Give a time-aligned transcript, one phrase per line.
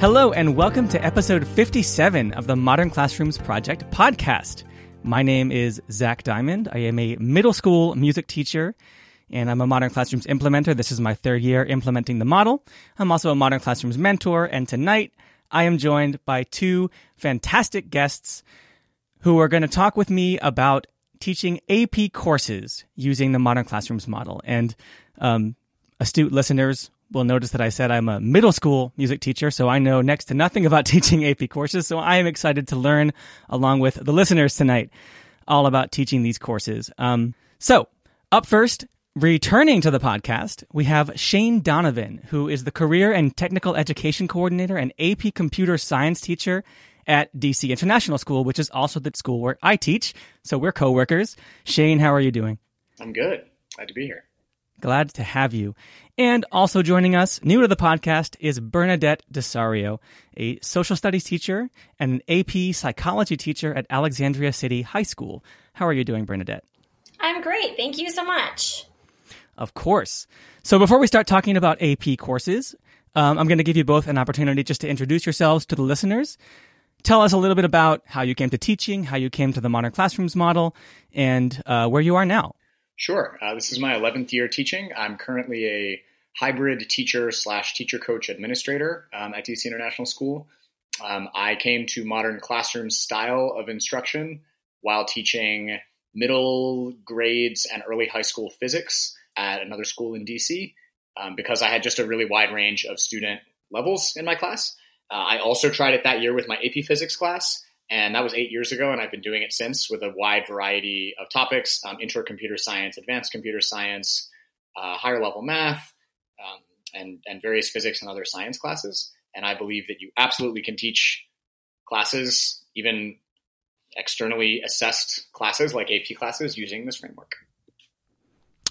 [0.00, 4.64] Hello, and welcome to episode 57 of the Modern Classrooms Project podcast.
[5.02, 6.70] My name is Zach Diamond.
[6.72, 8.74] I am a middle school music teacher,
[9.28, 10.74] and I'm a Modern Classrooms implementer.
[10.74, 12.64] This is my third year implementing the model.
[12.98, 15.12] I'm also a Modern Classrooms mentor, and tonight
[15.50, 18.42] I am joined by two fantastic guests
[19.18, 20.86] who are going to talk with me about
[21.20, 24.40] teaching AP courses using the Modern Classrooms model.
[24.46, 24.74] And
[25.18, 25.56] um,
[26.00, 29.78] astute listeners will notice that I said I'm a middle school music teacher, so I
[29.78, 31.86] know next to nothing about teaching AP courses.
[31.86, 33.12] So I am excited to learn
[33.48, 34.90] along with the listeners tonight
[35.48, 36.90] all about teaching these courses.
[36.98, 37.88] Um, so
[38.32, 43.36] up first, returning to the podcast, we have Shane Donovan, who is the career and
[43.36, 46.62] technical education coordinator and AP computer science teacher
[47.06, 50.14] at DC International School, which is also the school where I teach.
[50.44, 51.36] So we're coworkers.
[51.64, 52.58] Shane, how are you doing?
[53.00, 53.44] I'm good.
[53.74, 54.29] Glad to be here.
[54.80, 55.74] Glad to have you.
[56.16, 59.98] And also joining us, new to the podcast, is Bernadette Desario,
[60.36, 65.44] a social studies teacher and an AP psychology teacher at Alexandria City High School.
[65.74, 66.64] How are you doing, Bernadette?
[67.20, 67.76] I'm great.
[67.76, 68.86] Thank you so much.
[69.56, 70.26] Of course.
[70.62, 72.74] So before we start talking about AP courses,
[73.14, 75.82] um, I'm going to give you both an opportunity just to introduce yourselves to the
[75.82, 76.38] listeners.
[77.02, 79.60] Tell us a little bit about how you came to teaching, how you came to
[79.60, 80.76] the modern classrooms model,
[81.14, 82.54] and uh, where you are now.
[83.00, 83.38] Sure.
[83.40, 84.90] Uh, this is my 11th year teaching.
[84.94, 86.02] I'm currently a
[86.36, 90.48] hybrid teacher slash teacher coach administrator um, at DC International School.
[91.02, 94.42] Um, I came to modern classroom style of instruction
[94.82, 95.78] while teaching
[96.14, 100.74] middle grades and early high school physics at another school in DC
[101.18, 103.40] um, because I had just a really wide range of student
[103.70, 104.76] levels in my class.
[105.10, 107.64] Uh, I also tried it that year with my AP physics class.
[107.90, 110.44] And that was eight years ago, and I've been doing it since with a wide
[110.46, 114.30] variety of topics um, intro computer science, advanced computer science,
[114.76, 115.92] uh, higher level math,
[116.38, 116.60] um,
[116.94, 119.10] and, and various physics and other science classes.
[119.34, 121.24] And I believe that you absolutely can teach
[121.84, 123.16] classes, even
[123.96, 127.34] externally assessed classes like AP classes, using this framework.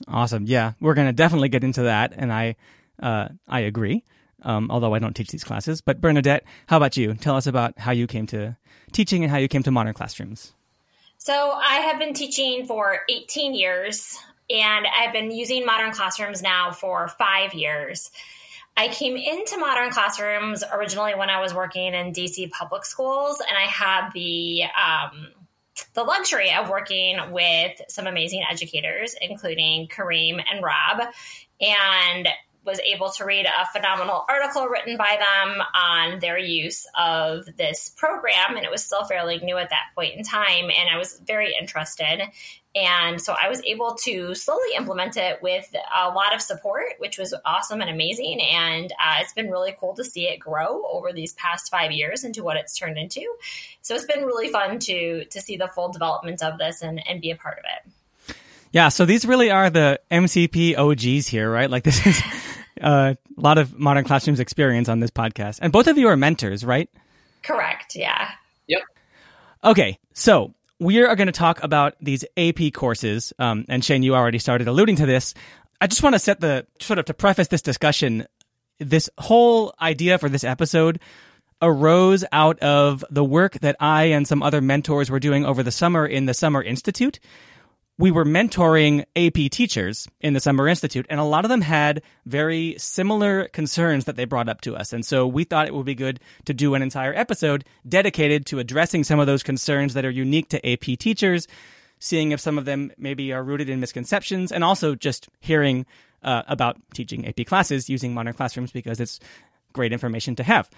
[0.08, 0.46] Awesome.
[0.46, 2.56] Yeah, we're going to definitely get into that, and I
[3.02, 4.04] uh, I agree.
[4.44, 5.82] Um, although I don't teach these classes.
[5.82, 7.14] But Bernadette, how about you?
[7.14, 8.56] Tell us about how you came to
[8.92, 10.54] teaching and how you came to modern classrooms.
[11.18, 14.18] So I have been teaching for 18 years
[14.50, 18.10] and I've been using modern classrooms now for five years.
[18.76, 23.58] I came into modern classrooms originally when I was working in DC public schools, and
[23.58, 25.28] I had the um,
[25.94, 31.10] the luxury of working with some amazing educators, including Kareem and Rob.
[31.60, 32.30] And
[32.66, 37.90] was able to read a phenomenal article written by them on their use of this
[37.90, 38.56] program.
[38.56, 40.66] And it was still fairly new at that point in time.
[40.66, 42.22] And I was very interested.
[42.76, 47.18] And so I was able to slowly implement it with a lot of support, which
[47.18, 48.40] was awesome and amazing.
[48.42, 52.24] And uh, it's been really cool to see it grow over these past five years
[52.24, 53.26] into what it's turned into.
[53.82, 57.22] So it's been really fun to to see the full development of this and, and
[57.22, 57.92] be a part of it.
[58.72, 61.70] Yeah, so these really are the MCP OGs here, right?
[61.70, 62.22] Like this is
[62.82, 65.60] uh, a lot of modern classrooms experience on this podcast.
[65.62, 66.90] And both of you are mentors, right?
[67.44, 67.96] Correct.
[67.96, 68.30] Yeah.
[68.68, 68.82] Yep.
[69.64, 70.00] Okay.
[70.14, 73.34] So we are going to talk about these AP courses.
[73.40, 75.34] Um, and Shane, you already started alluding to this.
[75.82, 78.28] I just want to set the sort of to preface this discussion.
[78.80, 81.00] This whole idea for this episode
[81.62, 85.72] arose out of the work that I and some other mentors were doing over the
[85.72, 87.20] summer in the Summer Institute
[88.00, 92.02] we were mentoring AP teachers in the Summer Institute, and a lot of them had
[92.26, 94.94] very similar concerns that they brought up to us.
[94.94, 98.60] And so we thought it would be good to do an entire episode dedicated to
[98.60, 101.46] addressing some of those concerns that are unique to AP teachers,
[102.00, 105.86] seeing if some of them maybe are rooted in misconceptions, and also just hearing
[106.24, 109.20] uh, about teaching AP classes using modern classrooms because it's
[109.74, 110.70] great information to have.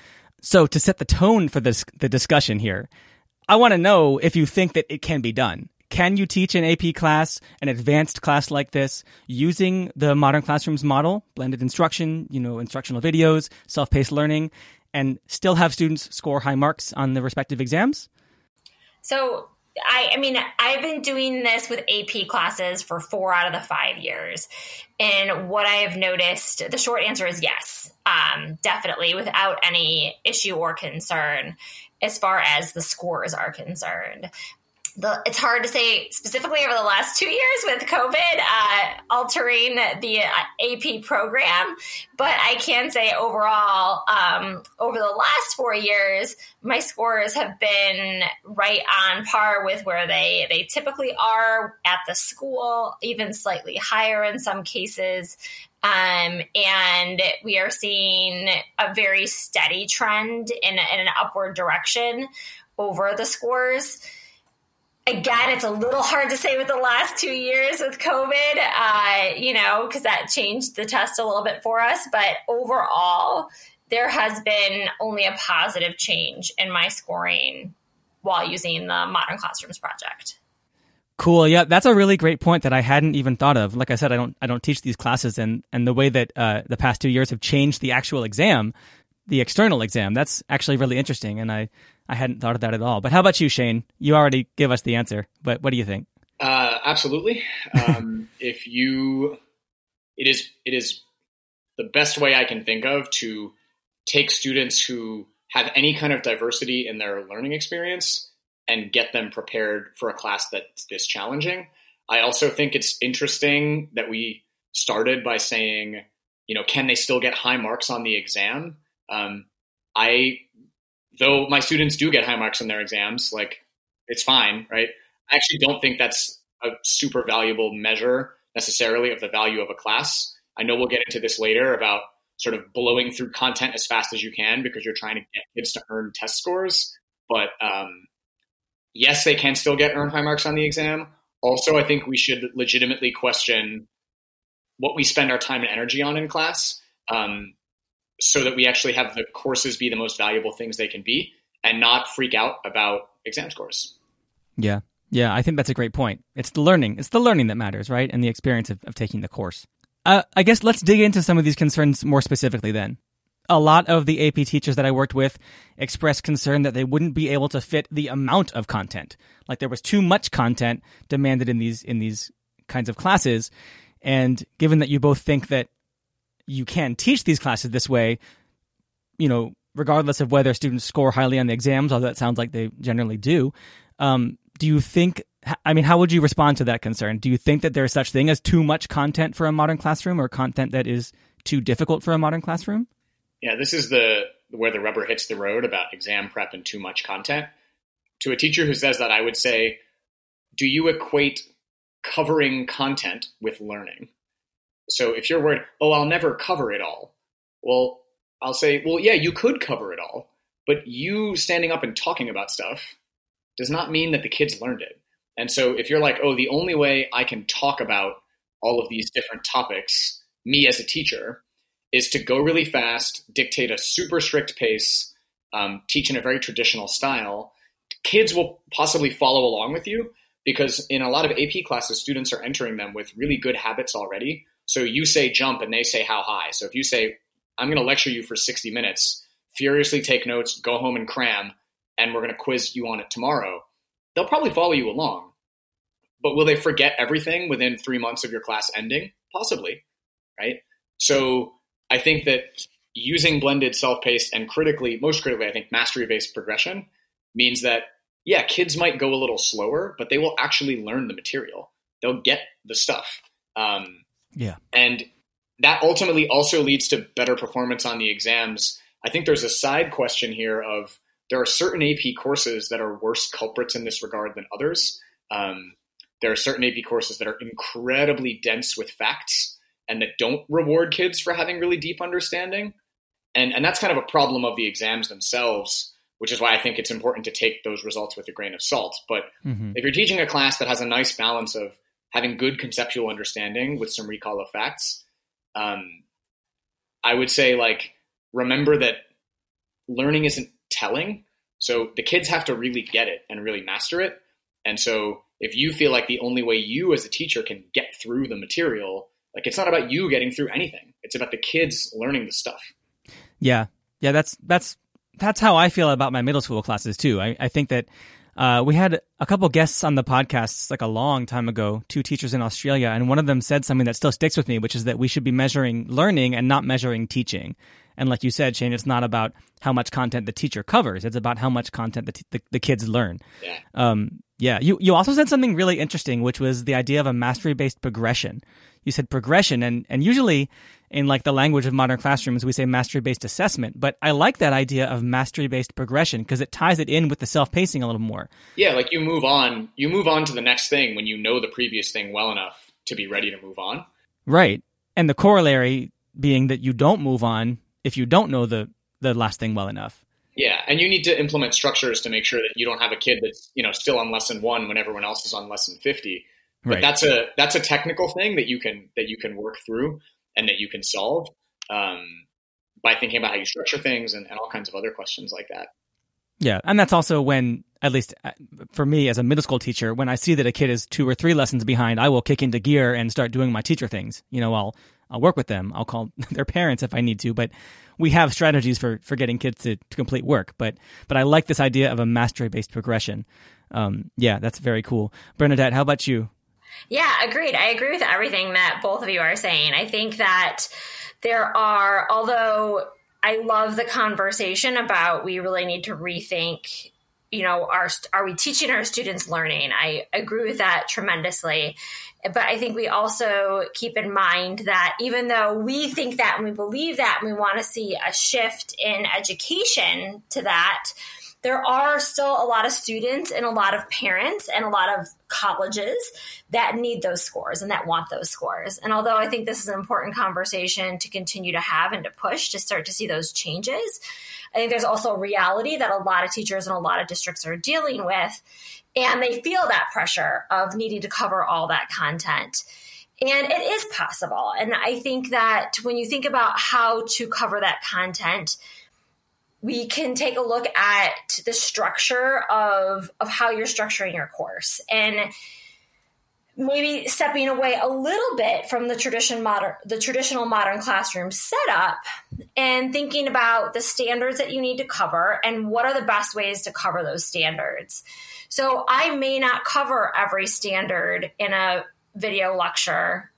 [0.42, 2.90] So to set the tone for this, the discussion here,
[3.48, 6.56] I want to know if you think that it can be done can you teach
[6.56, 12.28] an AP class, an advanced class like this, using the modern classrooms model, blended instruction,
[12.32, 14.50] you know, instructional videos, self-paced learning,
[14.94, 18.10] and still have students score high marks on the respective exams?
[19.02, 19.50] So
[19.80, 23.66] I, I, mean, I've been doing this with AP classes for four out of the
[23.66, 24.48] five years.
[25.00, 30.56] And what I have noticed, the short answer is yes, um, definitely, without any issue
[30.56, 31.58] or concern
[32.02, 34.30] as far as the scores are concerned.
[34.98, 39.76] The, it's hard to say specifically over the last two years with COVID uh, altering
[40.02, 41.76] the uh, AP program,
[42.18, 48.22] but I can say overall, um, over the last four years, my scores have been
[48.44, 54.24] right on par with where they they typically are at the school, even slightly higher
[54.24, 55.38] in some cases.
[55.84, 58.48] Um, and we are seeing
[58.78, 62.28] a very steady trend in, in an upward direction
[62.78, 64.00] over the scores
[65.08, 69.36] again, it's a little hard to say with the last two years with COVID, uh,
[69.36, 72.08] you know, because that changed the test a little bit for us.
[72.12, 73.50] But overall,
[73.90, 77.74] there has been only a positive change in my scoring
[78.22, 80.40] while using the Modern Classrooms project.
[81.18, 81.48] Cool.
[81.48, 83.76] Yeah, that's a really great point that I hadn't even thought of.
[83.76, 86.32] Like I said, I don't I don't teach these classes, and and the way that
[86.36, 88.74] uh, the past two years have changed the actual exam,
[89.28, 90.16] the external exam.
[90.16, 91.70] That's actually really interesting, and I
[92.08, 93.02] I hadn't thought of that at all.
[93.02, 93.84] But how about you, Shane?
[94.00, 96.08] You already give us the answer, but what do you think?
[96.40, 97.44] Uh, absolutely.
[97.74, 99.38] Um, if you,
[100.18, 101.02] it is it is
[101.78, 103.54] the best way I can think of to
[104.06, 108.30] take students who have any kind of diversity in their learning experience
[108.68, 111.68] and get them prepared for a class that's this challenging.
[112.10, 114.44] I also think it's interesting that we
[114.74, 116.04] started by saying,
[116.48, 118.78] you know, can they still get high marks on the exam?
[119.10, 119.46] Um,
[119.96, 120.40] I
[121.22, 123.64] though my students do get high marks in their exams, like
[124.08, 124.90] it's fine, right?
[125.32, 129.76] I actually don't think that's a super valuable measure necessarily of the value of a
[129.76, 130.36] class.
[130.58, 132.02] I know we'll get into this later about
[132.38, 135.44] sort of blowing through content as fast as you can because you're trying to get
[135.56, 136.92] kids to earn test scores.
[137.30, 138.08] But um,
[138.96, 141.08] yes, they can still get earn high marks on the exam.
[141.44, 143.88] Also, I think we should legitimately question
[144.80, 146.82] what we spend our time and energy on in class.
[147.10, 147.54] Um,
[148.22, 151.34] so that we actually have the courses be the most valuable things they can be
[151.64, 153.96] and not freak out about exam scores.
[154.58, 154.82] Yeah.
[155.10, 156.24] Yeah, I think that's a great point.
[156.36, 156.98] It's the learning.
[156.98, 158.10] It's the learning that matters, right?
[158.12, 159.68] And the experience of, of taking the course.
[160.06, 162.98] Uh, I guess let's dig into some of these concerns more specifically then.
[163.50, 165.38] A lot of the AP teachers that I worked with
[165.78, 169.18] expressed concern that they wouldn't be able to fit the amount of content.
[169.50, 172.32] Like there was too much content demanded in these in these
[172.68, 173.52] kinds of classes.
[174.02, 175.68] And given that you both think that
[176.52, 178.20] you can teach these classes this way,
[179.18, 182.52] you know, regardless of whether students score highly on the exams, although that sounds like
[182.52, 183.54] they generally do.
[184.00, 185.24] Um, do you think?
[185.66, 187.18] I mean, how would you respond to that concern?
[187.18, 190.20] Do you think that there's such thing as too much content for a modern classroom,
[190.20, 191.12] or content that is
[191.44, 192.88] too difficult for a modern classroom?
[193.42, 196.80] Yeah, this is the where the rubber hits the road about exam prep and too
[196.80, 197.48] much content.
[198.22, 199.80] To a teacher who says that, I would say,
[200.56, 201.42] do you equate
[202.04, 204.10] covering content with learning?
[204.92, 207.14] So if you're worried, oh, I'll never cover it all,
[207.64, 208.02] well,
[208.42, 210.30] I'll say, well, yeah, you could cover it all,
[210.68, 212.82] but you standing up and talking about stuff
[213.58, 215.00] does not mean that the kids learned it.
[215.38, 218.16] And so if you're like, oh, the only way I can talk about
[218.62, 221.42] all of these different topics, me as a teacher,
[221.92, 225.14] is to go really fast, dictate a super strict pace,
[225.54, 227.54] um, teach in a very traditional style.
[228.04, 230.14] Kids will possibly follow along with you
[230.46, 233.96] because in a lot of AP classes, students are entering them with really good habits
[233.96, 234.46] already.
[234.72, 236.52] So you say jump and they say how high.
[236.52, 237.18] So if you say,
[237.58, 241.52] I'm going to lecture you for 60 minutes, furiously take notes, go home and cram,
[241.98, 243.66] and we're going to quiz you on it tomorrow,
[244.16, 245.30] they'll probably follow you along.
[246.24, 249.12] But will they forget everything within three months of your class ending?
[249.34, 249.84] Possibly,
[250.40, 250.62] right?
[251.00, 251.52] So
[251.90, 252.44] I think that
[252.94, 256.86] using blended self-paced and critically, most critically, I think mastery-based progression
[257.36, 257.88] means that,
[258.24, 261.72] yeah, kids might go a little slower, but they will actually learn the material.
[262.02, 263.20] They'll get the stuff.
[263.58, 264.01] Um,
[264.36, 264.56] yeah.
[264.74, 265.04] And
[265.60, 268.80] that ultimately also leads to better performance on the exams.
[269.06, 270.98] I think there's a side question here of
[271.30, 275.00] there are certain AP courses that are worse culprits in this regard than others.
[275.30, 275.76] Um,
[276.22, 279.58] there are certain AP courses that are incredibly dense with facts
[279.88, 282.74] and that don't reward kids for having really deep understanding.
[283.34, 286.62] And, and that's kind of a problem of the exams themselves, which is why I
[286.62, 288.96] think it's important to take those results with a grain of salt.
[289.08, 289.72] But mm-hmm.
[289.76, 291.72] if you're teaching a class that has a nice balance of
[292.12, 295.04] having good conceptual understanding with some recall of facts.
[295.56, 296.04] Um,
[297.04, 297.94] I would say like
[298.34, 298.96] remember that
[299.88, 301.26] learning isn't telling.
[301.60, 304.20] So the kids have to really get it and really master it.
[304.66, 307.96] And so if you feel like the only way you as a teacher can get
[308.02, 310.94] through the material, like it's not about you getting through anything.
[311.04, 312.62] It's about the kids learning the stuff.
[313.40, 313.68] Yeah.
[314.00, 314.78] Yeah, that's that's
[315.18, 317.22] that's how I feel about my middle school classes too.
[317.22, 317.86] I, I think that
[318.42, 322.02] uh, we had a couple guests on the podcast like a long time ago, two
[322.02, 324.76] teachers in Australia, and one of them said something that still sticks with me, which
[324.76, 327.56] is that we should be measuring learning and not measuring teaching.
[327.98, 331.16] And like you said, Shane, it's not about how much content the teacher covers; it's
[331.16, 333.20] about how much content the, t- the, the, kids learn.
[333.44, 333.60] Yeah.
[333.76, 337.14] Um, Yeah, you you also said something really interesting, which was the idea of a
[337.14, 338.42] mastery based progression.
[338.84, 340.50] You said progression, and and usually
[340.90, 343.80] in like the language of modern classrooms, we say mastery based assessment.
[343.80, 347.20] But I like that idea of mastery based progression because it ties it in with
[347.20, 348.32] the self pacing a little more.
[348.56, 351.40] Yeah, like you move on, you move on to the next thing when you know
[351.40, 353.86] the previous thing well enough to be ready to move on.
[354.26, 354.64] Right,
[354.98, 358.72] and the corollary being that you don't move on if you don't know the
[359.02, 360.04] the last thing well enough.
[360.36, 362.96] Yeah, and you need to implement structures to make sure that you don't have a
[362.96, 366.26] kid that's you know still on lesson one when everyone else is on lesson fifty.
[366.64, 366.82] But right.
[366.82, 370.00] that's a that's a technical thing that you can that you can work through
[370.38, 371.28] and that you can solve
[371.70, 372.06] um,
[372.84, 375.48] by thinking about how you structure things and, and all kinds of other questions like
[375.50, 375.70] that.
[376.40, 378.32] Yeah, and that's also when, at least uh,
[378.72, 381.08] for me as a middle school teacher, when I see that a kid is two
[381.08, 384.24] or three lessons behind, I will kick into gear and start doing my teacher things.
[384.32, 384.76] You know, I'll
[385.12, 385.72] I'll work with them.
[385.76, 387.52] I'll call their parents if I need to, but
[387.98, 390.54] we have strategies for for getting kids to, to complete work.
[390.58, 390.78] But
[391.08, 393.26] but I like this idea of a mastery based progression.
[393.72, 395.14] Um, yeah, that's very cool.
[395.38, 396.30] Bernadette, how about you?
[396.90, 397.56] Yeah, agreed.
[397.56, 399.74] I agree with everything that both of you are saying.
[399.74, 400.68] I think that
[401.22, 402.86] there are, although
[403.24, 406.92] I love the conversation about we really need to rethink
[407.32, 411.78] you know are are we teaching our students learning i agree with that tremendously
[412.24, 416.46] but i think we also keep in mind that even though we think that and
[416.46, 420.94] we believe that and we want to see a shift in education to that
[421.44, 425.00] there are still a lot of students and a lot of parents and a lot
[425.00, 425.98] of colleges
[426.52, 428.78] that need those scores and that want those scores.
[428.78, 432.12] And although I think this is an important conversation to continue to have and to
[432.12, 434.02] push to start to see those changes,
[434.54, 437.08] I think there's also a reality that a lot of teachers and a lot of
[437.08, 438.42] districts are dealing with.
[438.96, 442.64] And they feel that pressure of needing to cover all that content.
[443.22, 444.52] And it is possible.
[444.58, 448.58] And I think that when you think about how to cover that content,
[449.62, 454.82] we can take a look at the structure of of how you're structuring your course
[454.90, 455.32] and
[456.58, 462.00] maybe stepping away a little bit from the tradition modern the traditional modern classroom setup
[462.58, 466.36] and thinking about the standards that you need to cover and what are the best
[466.36, 468.04] ways to cover those standards
[468.52, 471.84] so i may not cover every standard in a
[472.16, 473.32] video lecture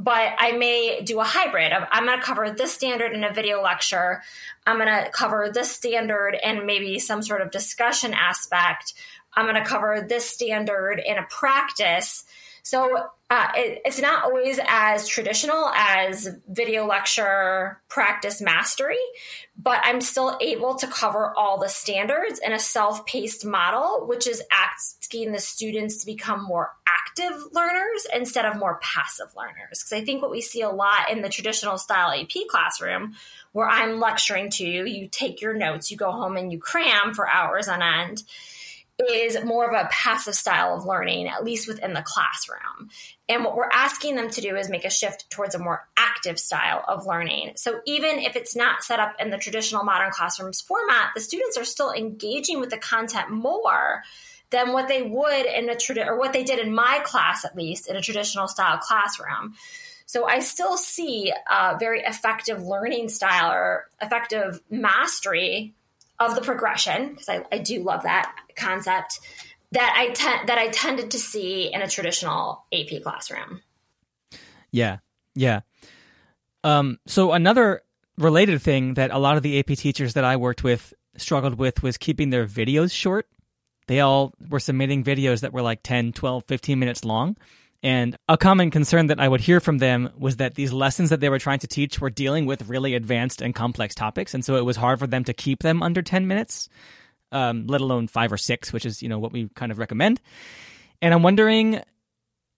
[0.00, 3.34] but I may do a hybrid of I'm going to cover this standard in a
[3.34, 4.22] video lecture.
[4.66, 8.94] I'm going to cover this standard and maybe some sort of discussion aspect.
[9.34, 12.24] I'm going to cover this standard in a practice.
[12.62, 18.98] So uh, it, it's not always as traditional as video lecture practice mastery,
[19.56, 24.26] but I'm still able to cover all the standards in a self paced model, which
[24.26, 29.54] is asking the students to become more active learners instead of more passive learners.
[29.70, 33.14] Because I think what we see a lot in the traditional style AP classroom,
[33.52, 37.14] where I'm lecturing to you, you take your notes, you go home and you cram
[37.14, 38.24] for hours on end
[39.08, 42.90] is more of a passive style of learning, at least within the classroom.
[43.28, 46.38] And what we're asking them to do is make a shift towards a more active
[46.38, 47.52] style of learning.
[47.56, 51.56] So even if it's not set up in the traditional modern classrooms format, the students
[51.56, 54.02] are still engaging with the content more
[54.50, 57.56] than what they would in a tradi- or what they did in my class at
[57.56, 59.54] least in a traditional style classroom.
[60.06, 65.72] So I still see a very effective learning style or effective mastery
[66.20, 69.18] of the progression because I, I do love that concept
[69.72, 73.62] that I te- that I tended to see in a traditional AP classroom.
[74.70, 74.98] Yeah,
[75.34, 75.60] yeah.
[76.62, 77.82] Um, so another
[78.18, 81.82] related thing that a lot of the AP teachers that I worked with struggled with
[81.82, 83.26] was keeping their videos short.
[83.86, 87.36] They all were submitting videos that were like 10, 12, 15 minutes long.
[87.82, 91.20] And a common concern that I would hear from them was that these lessons that
[91.20, 94.34] they were trying to teach were dealing with really advanced and complex topics.
[94.34, 96.68] And so it was hard for them to keep them under 10 minutes,
[97.32, 100.20] um, let alone five or six, which is, you know, what we kind of recommend.
[101.00, 101.80] And I'm wondering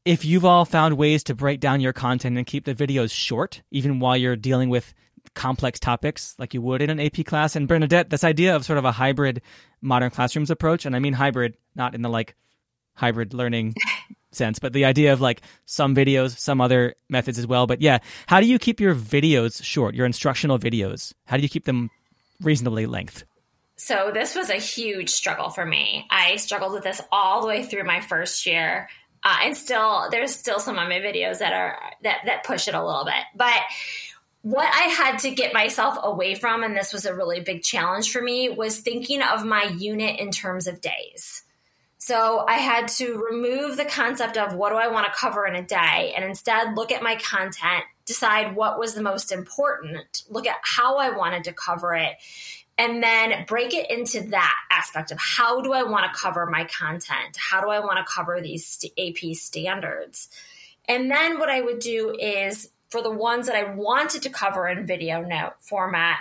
[0.05, 3.63] if you've all found ways to break down your content and keep the videos short,
[3.71, 4.93] even while you're dealing with
[5.35, 7.55] complex topics like you would in an AP class.
[7.55, 9.41] And Bernadette, this idea of sort of a hybrid
[9.81, 12.35] modern classrooms approach, and I mean hybrid, not in the like
[12.95, 13.75] hybrid learning
[14.35, 17.67] sense, but the idea of like some videos, some other methods as well.
[17.67, 21.13] But yeah, how do you keep your videos short, your instructional videos?
[21.27, 21.91] How do you keep them
[22.41, 23.25] reasonably length?
[23.77, 26.07] So this was a huge struggle for me.
[26.11, 28.89] I struggled with this all the way through my first year.
[29.25, 32.75] Uh, and still, there's still some of my videos that are that that push it
[32.75, 33.25] a little bit.
[33.37, 33.61] But
[34.43, 38.11] what I had to get myself away from, and this was a really big challenge
[38.11, 41.45] for me, was thinking of my unit in terms of days.
[42.05, 45.55] So I had to remove the concept of what do I want to cover in
[45.55, 50.49] a day and instead look at my content, decide what was the most important, look
[50.49, 52.15] at how I wanted to cover it,
[52.77, 56.65] and then break it into that aspect of how do I want to cover my
[56.65, 57.37] content?
[57.37, 60.29] How do I want to cover these AP standards?
[60.89, 64.67] And then what I would do is for the ones that I wanted to cover
[64.67, 66.19] in video note format,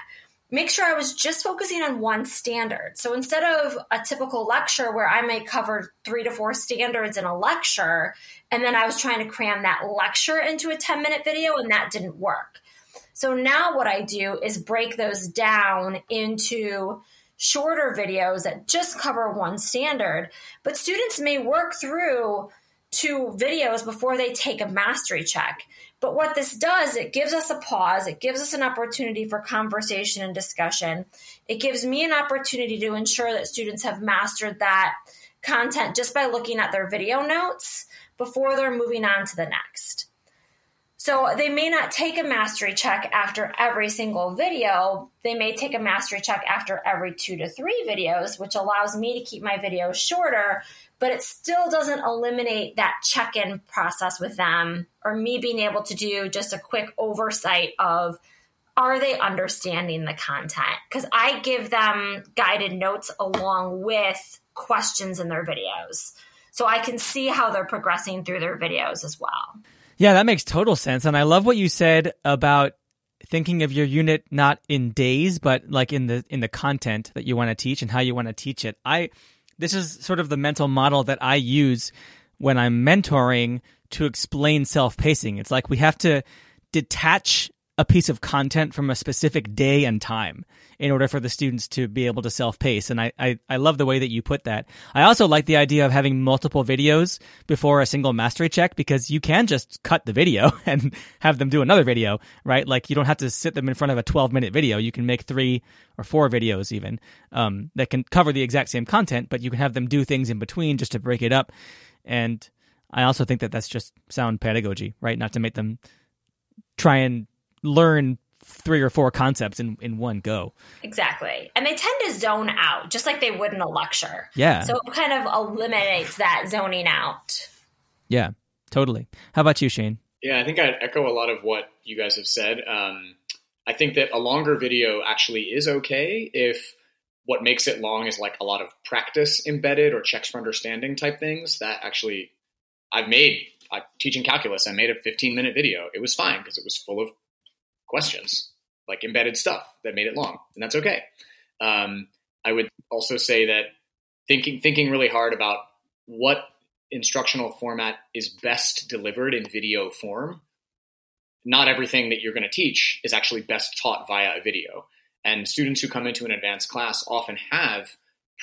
[0.52, 2.94] make sure I was just focusing on one standard.
[2.96, 7.24] So instead of a typical lecture where I may cover three to four standards in
[7.24, 8.14] a lecture,
[8.52, 11.72] and then I was trying to cram that lecture into a 10 minute video and
[11.72, 12.60] that didn't work.
[13.14, 17.02] So now what I do is break those down into
[17.38, 20.30] shorter videos that just cover one standard.
[20.64, 22.50] But students may work through
[22.92, 25.64] two videos before they take a mastery check.
[26.02, 29.40] But what this does, it gives us a pause, it gives us an opportunity for
[29.40, 31.06] conversation and discussion.
[31.48, 34.96] It gives me an opportunity to ensure that students have mastered that
[35.44, 37.86] content just by looking at their video notes
[38.18, 40.08] before they're moving on to the next.
[40.98, 45.10] So they may not take a mastery check after every single video.
[45.24, 49.18] They may take a mastery check after every two to three videos, which allows me
[49.18, 50.62] to keep my videos shorter,
[51.02, 55.82] but it still doesn't eliminate that check in process with them or me being able
[55.82, 58.18] to do just a quick oversight of
[58.78, 60.78] are they understanding the content?
[60.88, 66.14] Because I give them guided notes along with questions in their videos.
[66.52, 69.60] So I can see how they're progressing through their videos as well.
[69.98, 71.06] Yeah, that makes total sense.
[71.06, 72.74] And I love what you said about
[73.28, 77.26] thinking of your unit not in days, but like in the in the content that
[77.26, 78.78] you want to teach and how you want to teach it.
[78.86, 79.10] I
[79.62, 81.92] this is sort of the mental model that I use
[82.38, 85.38] when I'm mentoring to explain self-pacing.
[85.38, 86.24] It's like we have to
[86.72, 90.46] detach a piece of content from a specific day and time
[90.78, 92.90] in order for the students to be able to self pace.
[92.90, 94.68] And I, I, I, love the way that you put that.
[94.94, 99.10] I also like the idea of having multiple videos before a single mastery check because
[99.10, 102.68] you can just cut the video and have them do another video, right?
[102.68, 104.78] Like you don't have to sit them in front of a 12 minute video.
[104.78, 105.64] You can make three
[105.98, 107.00] or four videos even
[107.32, 110.30] um, that can cover the exact same content, but you can have them do things
[110.30, 111.52] in between just to break it up.
[112.04, 112.48] And
[112.92, 115.18] I also think that that's just sound pedagogy, right?
[115.18, 115.80] Not to make them
[116.78, 117.28] try and
[117.64, 120.54] learn three or four concepts in, in one go.
[120.84, 121.52] Exactly.
[121.56, 124.30] And they tend to zone out, just like they would in a lecture.
[124.36, 124.64] Yeah.
[124.64, 127.48] So it kind of eliminates that zoning out.
[128.08, 128.32] Yeah,
[128.72, 129.08] totally.
[129.34, 130.00] How about you, Shane?
[130.22, 132.62] Yeah, I think I echo a lot of what you guys have said.
[132.68, 133.16] Um,
[133.66, 136.76] I think that a longer video actually is okay if
[137.26, 140.96] what makes it long is like a lot of practice embedded or checks for understanding
[140.96, 142.32] type things that actually
[142.92, 143.48] I've made.
[143.72, 145.88] I'm teaching calculus, I made a 15 minute video.
[145.94, 147.10] It was fine because it was full of
[147.92, 148.50] questions,
[148.88, 151.04] like embedded stuff that made it long, and that's okay.
[151.60, 152.08] Um,
[152.44, 153.66] I would also say that
[154.28, 155.60] thinking thinking really hard about
[156.08, 156.40] what
[156.90, 160.42] instructional format is best delivered in video form.
[161.46, 164.86] Not everything that you're going to teach is actually best taught via a video.
[165.24, 167.96] And students who come into an advanced class often have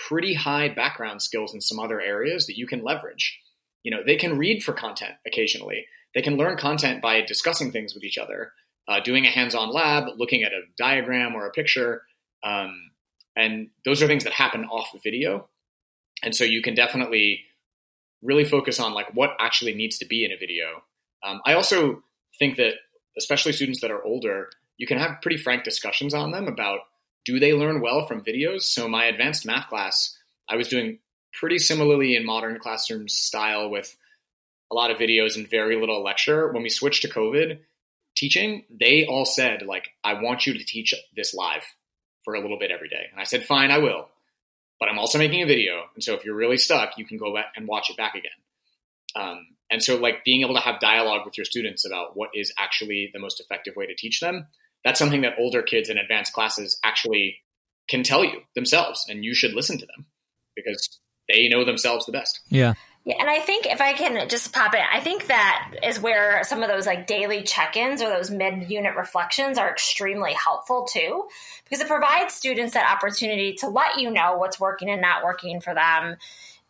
[0.08, 3.38] pretty high background skills in some other areas that you can leverage.
[3.82, 5.86] You know, they can read for content occasionally.
[6.14, 8.52] They can learn content by discussing things with each other
[8.88, 12.02] uh, doing a hands-on lab, looking at a diagram or a picture,
[12.42, 12.74] um,
[13.36, 15.48] and those are things that happen off video.
[16.22, 17.44] And so you can definitely
[18.22, 20.82] really focus on like what actually needs to be in a video.
[21.22, 22.02] Um, I also
[22.38, 22.74] think that
[23.16, 26.80] especially students that are older, you can have pretty frank discussions on them about
[27.24, 28.62] do they learn well from videos.
[28.62, 30.16] So my advanced math class,
[30.48, 30.98] I was doing
[31.38, 33.96] pretty similarly in modern classroom style with
[34.70, 36.50] a lot of videos and very little lecture.
[36.52, 37.58] When we switched to COVID,
[38.18, 41.62] teaching, they all said, like, I want you to teach this live
[42.24, 43.06] for a little bit every day.
[43.10, 44.08] And I said, fine, I will.
[44.80, 45.84] But I'm also making a video.
[45.94, 48.30] And so if you're really stuck, you can go back and watch it back again.
[49.16, 52.52] Um, and so, like, being able to have dialogue with your students about what is
[52.58, 54.46] actually the most effective way to teach them,
[54.84, 57.38] that's something that older kids in advanced classes actually
[57.88, 59.06] can tell you themselves.
[59.08, 60.06] And you should listen to them
[60.54, 62.40] because they know themselves the best.
[62.48, 62.74] Yeah.
[63.08, 66.44] Yeah, and I think if I can just pop in, I think that is where
[66.44, 71.26] some of those like daily check-ins or those mid-unit reflections are extremely helpful too,
[71.64, 75.62] because it provides students that opportunity to let you know what's working and not working
[75.62, 76.16] for them,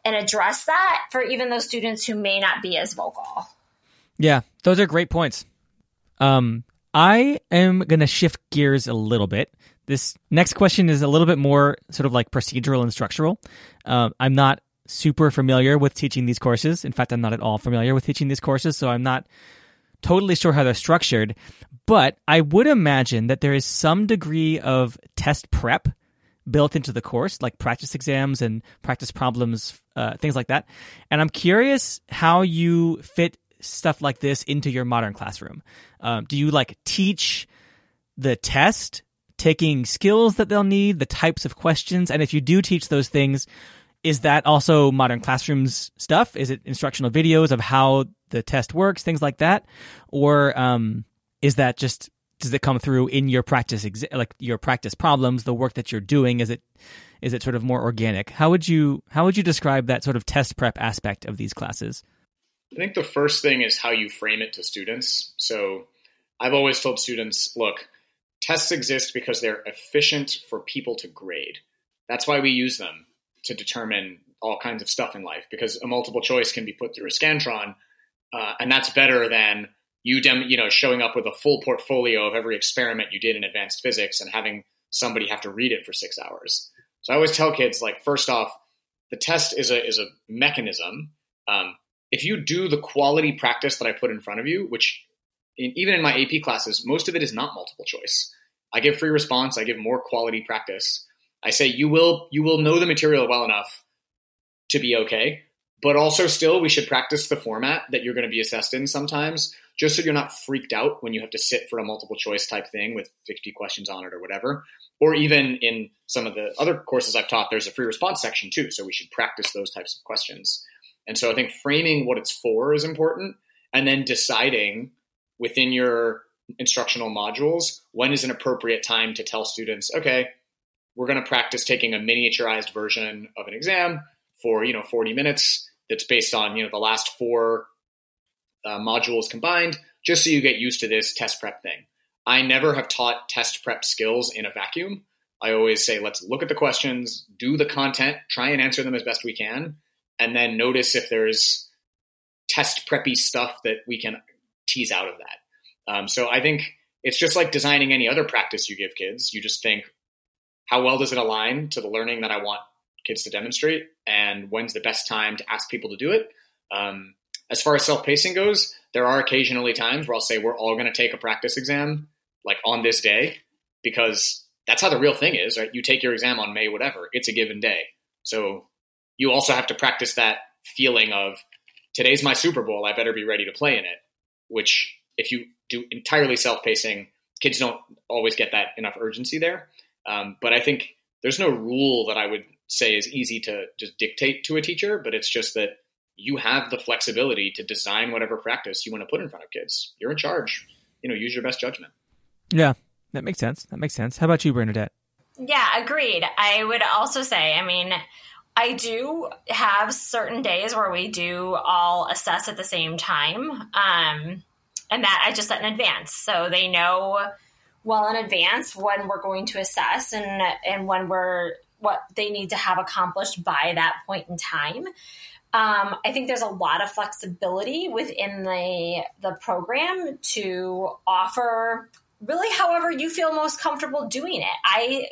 [0.05, 3.49] and address that for even those students who may not be as vocal.
[4.17, 5.45] Yeah, those are great points.
[6.21, 6.63] Um,
[6.95, 9.53] I am going to shift gears a little bit.
[9.87, 13.41] This next question is a little bit more sort of like procedural and structural.
[13.85, 16.85] Uh, I'm not super familiar with teaching these courses.
[16.85, 19.27] In fact, I'm not at all familiar with teaching these courses, so I'm not
[20.03, 21.37] totally sure how they're structured.
[21.87, 25.89] But I would imagine that there is some degree of test prep
[26.51, 30.67] built into the course, like practice exams and practice problems, uh, things like that.
[31.11, 35.63] And I'm curious how you fit stuff like this into your modern classroom.
[36.01, 37.47] Um, do you like teach
[38.17, 39.03] the test
[39.37, 43.09] taking skills that they'll need, the types of questions, and if you do teach those
[43.09, 43.47] things,
[44.09, 46.35] is that also modern classrooms stuff?
[46.35, 49.67] Is it instructional videos of how the test works, things like that,
[50.09, 51.05] or um,
[51.43, 52.09] is that just
[52.41, 56.01] does it come through in your practice, like your practice problems, the work that you're
[56.01, 56.41] doing?
[56.41, 56.63] Is it
[57.21, 58.31] is it sort of more organic?
[58.31, 61.53] How would you how would you describe that sort of test prep aspect of these
[61.53, 62.03] classes?
[62.73, 65.35] I think the first thing is how you frame it to students.
[65.37, 65.89] So
[66.41, 67.87] I've always told students, look,
[68.41, 71.59] tests exist because they're efficient for people to grade.
[72.09, 73.05] That's why we use them
[73.49, 76.95] to determine all kinds of stuff in life because a multiple choice can be put
[76.95, 77.75] through a Scantron,
[78.33, 79.69] uh, and that's better than
[80.03, 83.37] you dem- you know showing up with a full portfolio of every experiment you did
[83.37, 86.71] in advanced physics and having somebody have to read it for six hours.
[87.03, 88.53] So I always tell kids like first off,
[89.11, 91.11] the test is a is a mechanism.
[91.47, 91.77] Um,
[92.11, 95.05] if you do the quality practice that I put in front of you, which
[95.57, 98.33] in, even in my AP classes, most of it is not multiple choice.
[98.73, 99.57] I give free response.
[99.57, 101.07] I give more quality practice.
[101.45, 103.85] I say you will you will know the material well enough
[104.71, 105.43] to be okay,
[105.83, 108.87] but also still we should practice the format that you're going to be assessed in
[108.87, 112.17] sometimes, just so you're not freaked out when you have to sit for a multiple
[112.17, 114.65] choice type thing with 50 questions on it or whatever.
[115.01, 118.51] Or even in some of the other courses I've taught, there's a free response section
[118.53, 120.65] too, so we should practice those types of questions.
[121.07, 123.37] And so I think framing what it's for is important,
[123.73, 124.91] and then deciding
[125.39, 126.23] within your
[126.59, 130.29] instructional modules when is an appropriate time to tell students, okay,
[130.99, 134.01] we're going to practice taking a miniaturized version of an exam
[134.43, 137.67] for you know 40 minutes that's based on you know the last four
[138.67, 141.87] uh, modules combined just so you get used to this test prep thing.
[142.27, 145.05] I never have taught test prep skills in a vacuum.
[145.41, 148.97] I always say let's look at the questions do the content try and answer them
[148.97, 149.77] as best we can
[150.19, 151.69] and then notice if there's
[152.49, 154.21] test preppy stuff that we can
[154.67, 155.93] tease out of that.
[155.93, 159.33] Um, so i think it's just like designing any other practice you give kids.
[159.33, 159.85] You just think
[160.69, 162.61] how well does it align to the learning that I want
[163.05, 166.31] kids to demonstrate, and when's the best time to ask people to do it.
[166.71, 167.15] Um,
[167.51, 170.75] as far as self pacing goes, there are occasionally times where I'll say we're all
[170.75, 172.09] going to take a practice exam
[172.45, 173.39] like on this day
[173.83, 175.71] because that's how the real thing is, right?
[175.73, 177.85] You take your exam on May whatever, it's a given day.
[178.23, 178.67] So
[179.17, 181.39] you also have to practice that feeling of
[181.95, 183.99] today's my Super Bowl, I better be ready to play in it,
[184.49, 187.09] which if you do entirely self pacing,
[187.41, 189.69] kids don't always get that enough urgency there.
[190.09, 193.99] Um, but I think there's no rule that I would say is easy to just
[193.99, 195.79] dictate to a teacher, but it's just that
[196.17, 199.51] you have the flexibility to design whatever practice you want to put in front of
[199.51, 199.95] kids.
[199.99, 200.67] You're in charge.
[201.03, 201.93] You know, use your best judgment.
[202.51, 202.73] Yeah,
[203.13, 203.65] that makes sense.
[203.65, 204.19] That makes sense.
[204.19, 204.93] How about you, Bernadette?
[205.39, 206.25] Yeah, agreed.
[206.37, 207.93] I would also say, I mean,
[208.57, 213.51] I do have certain days where we do all assess at the same time.
[213.51, 214.43] Um,
[214.91, 216.13] and that I just set in advance.
[216.13, 217.21] So they know
[217.85, 222.51] well in advance when we're going to assess and and when we're what they need
[222.51, 224.87] to have accomplished by that point in time.
[225.55, 231.89] Um, I think there's a lot of flexibility within the the program to offer
[232.21, 234.57] really however you feel most comfortable doing it.
[234.65, 235.07] I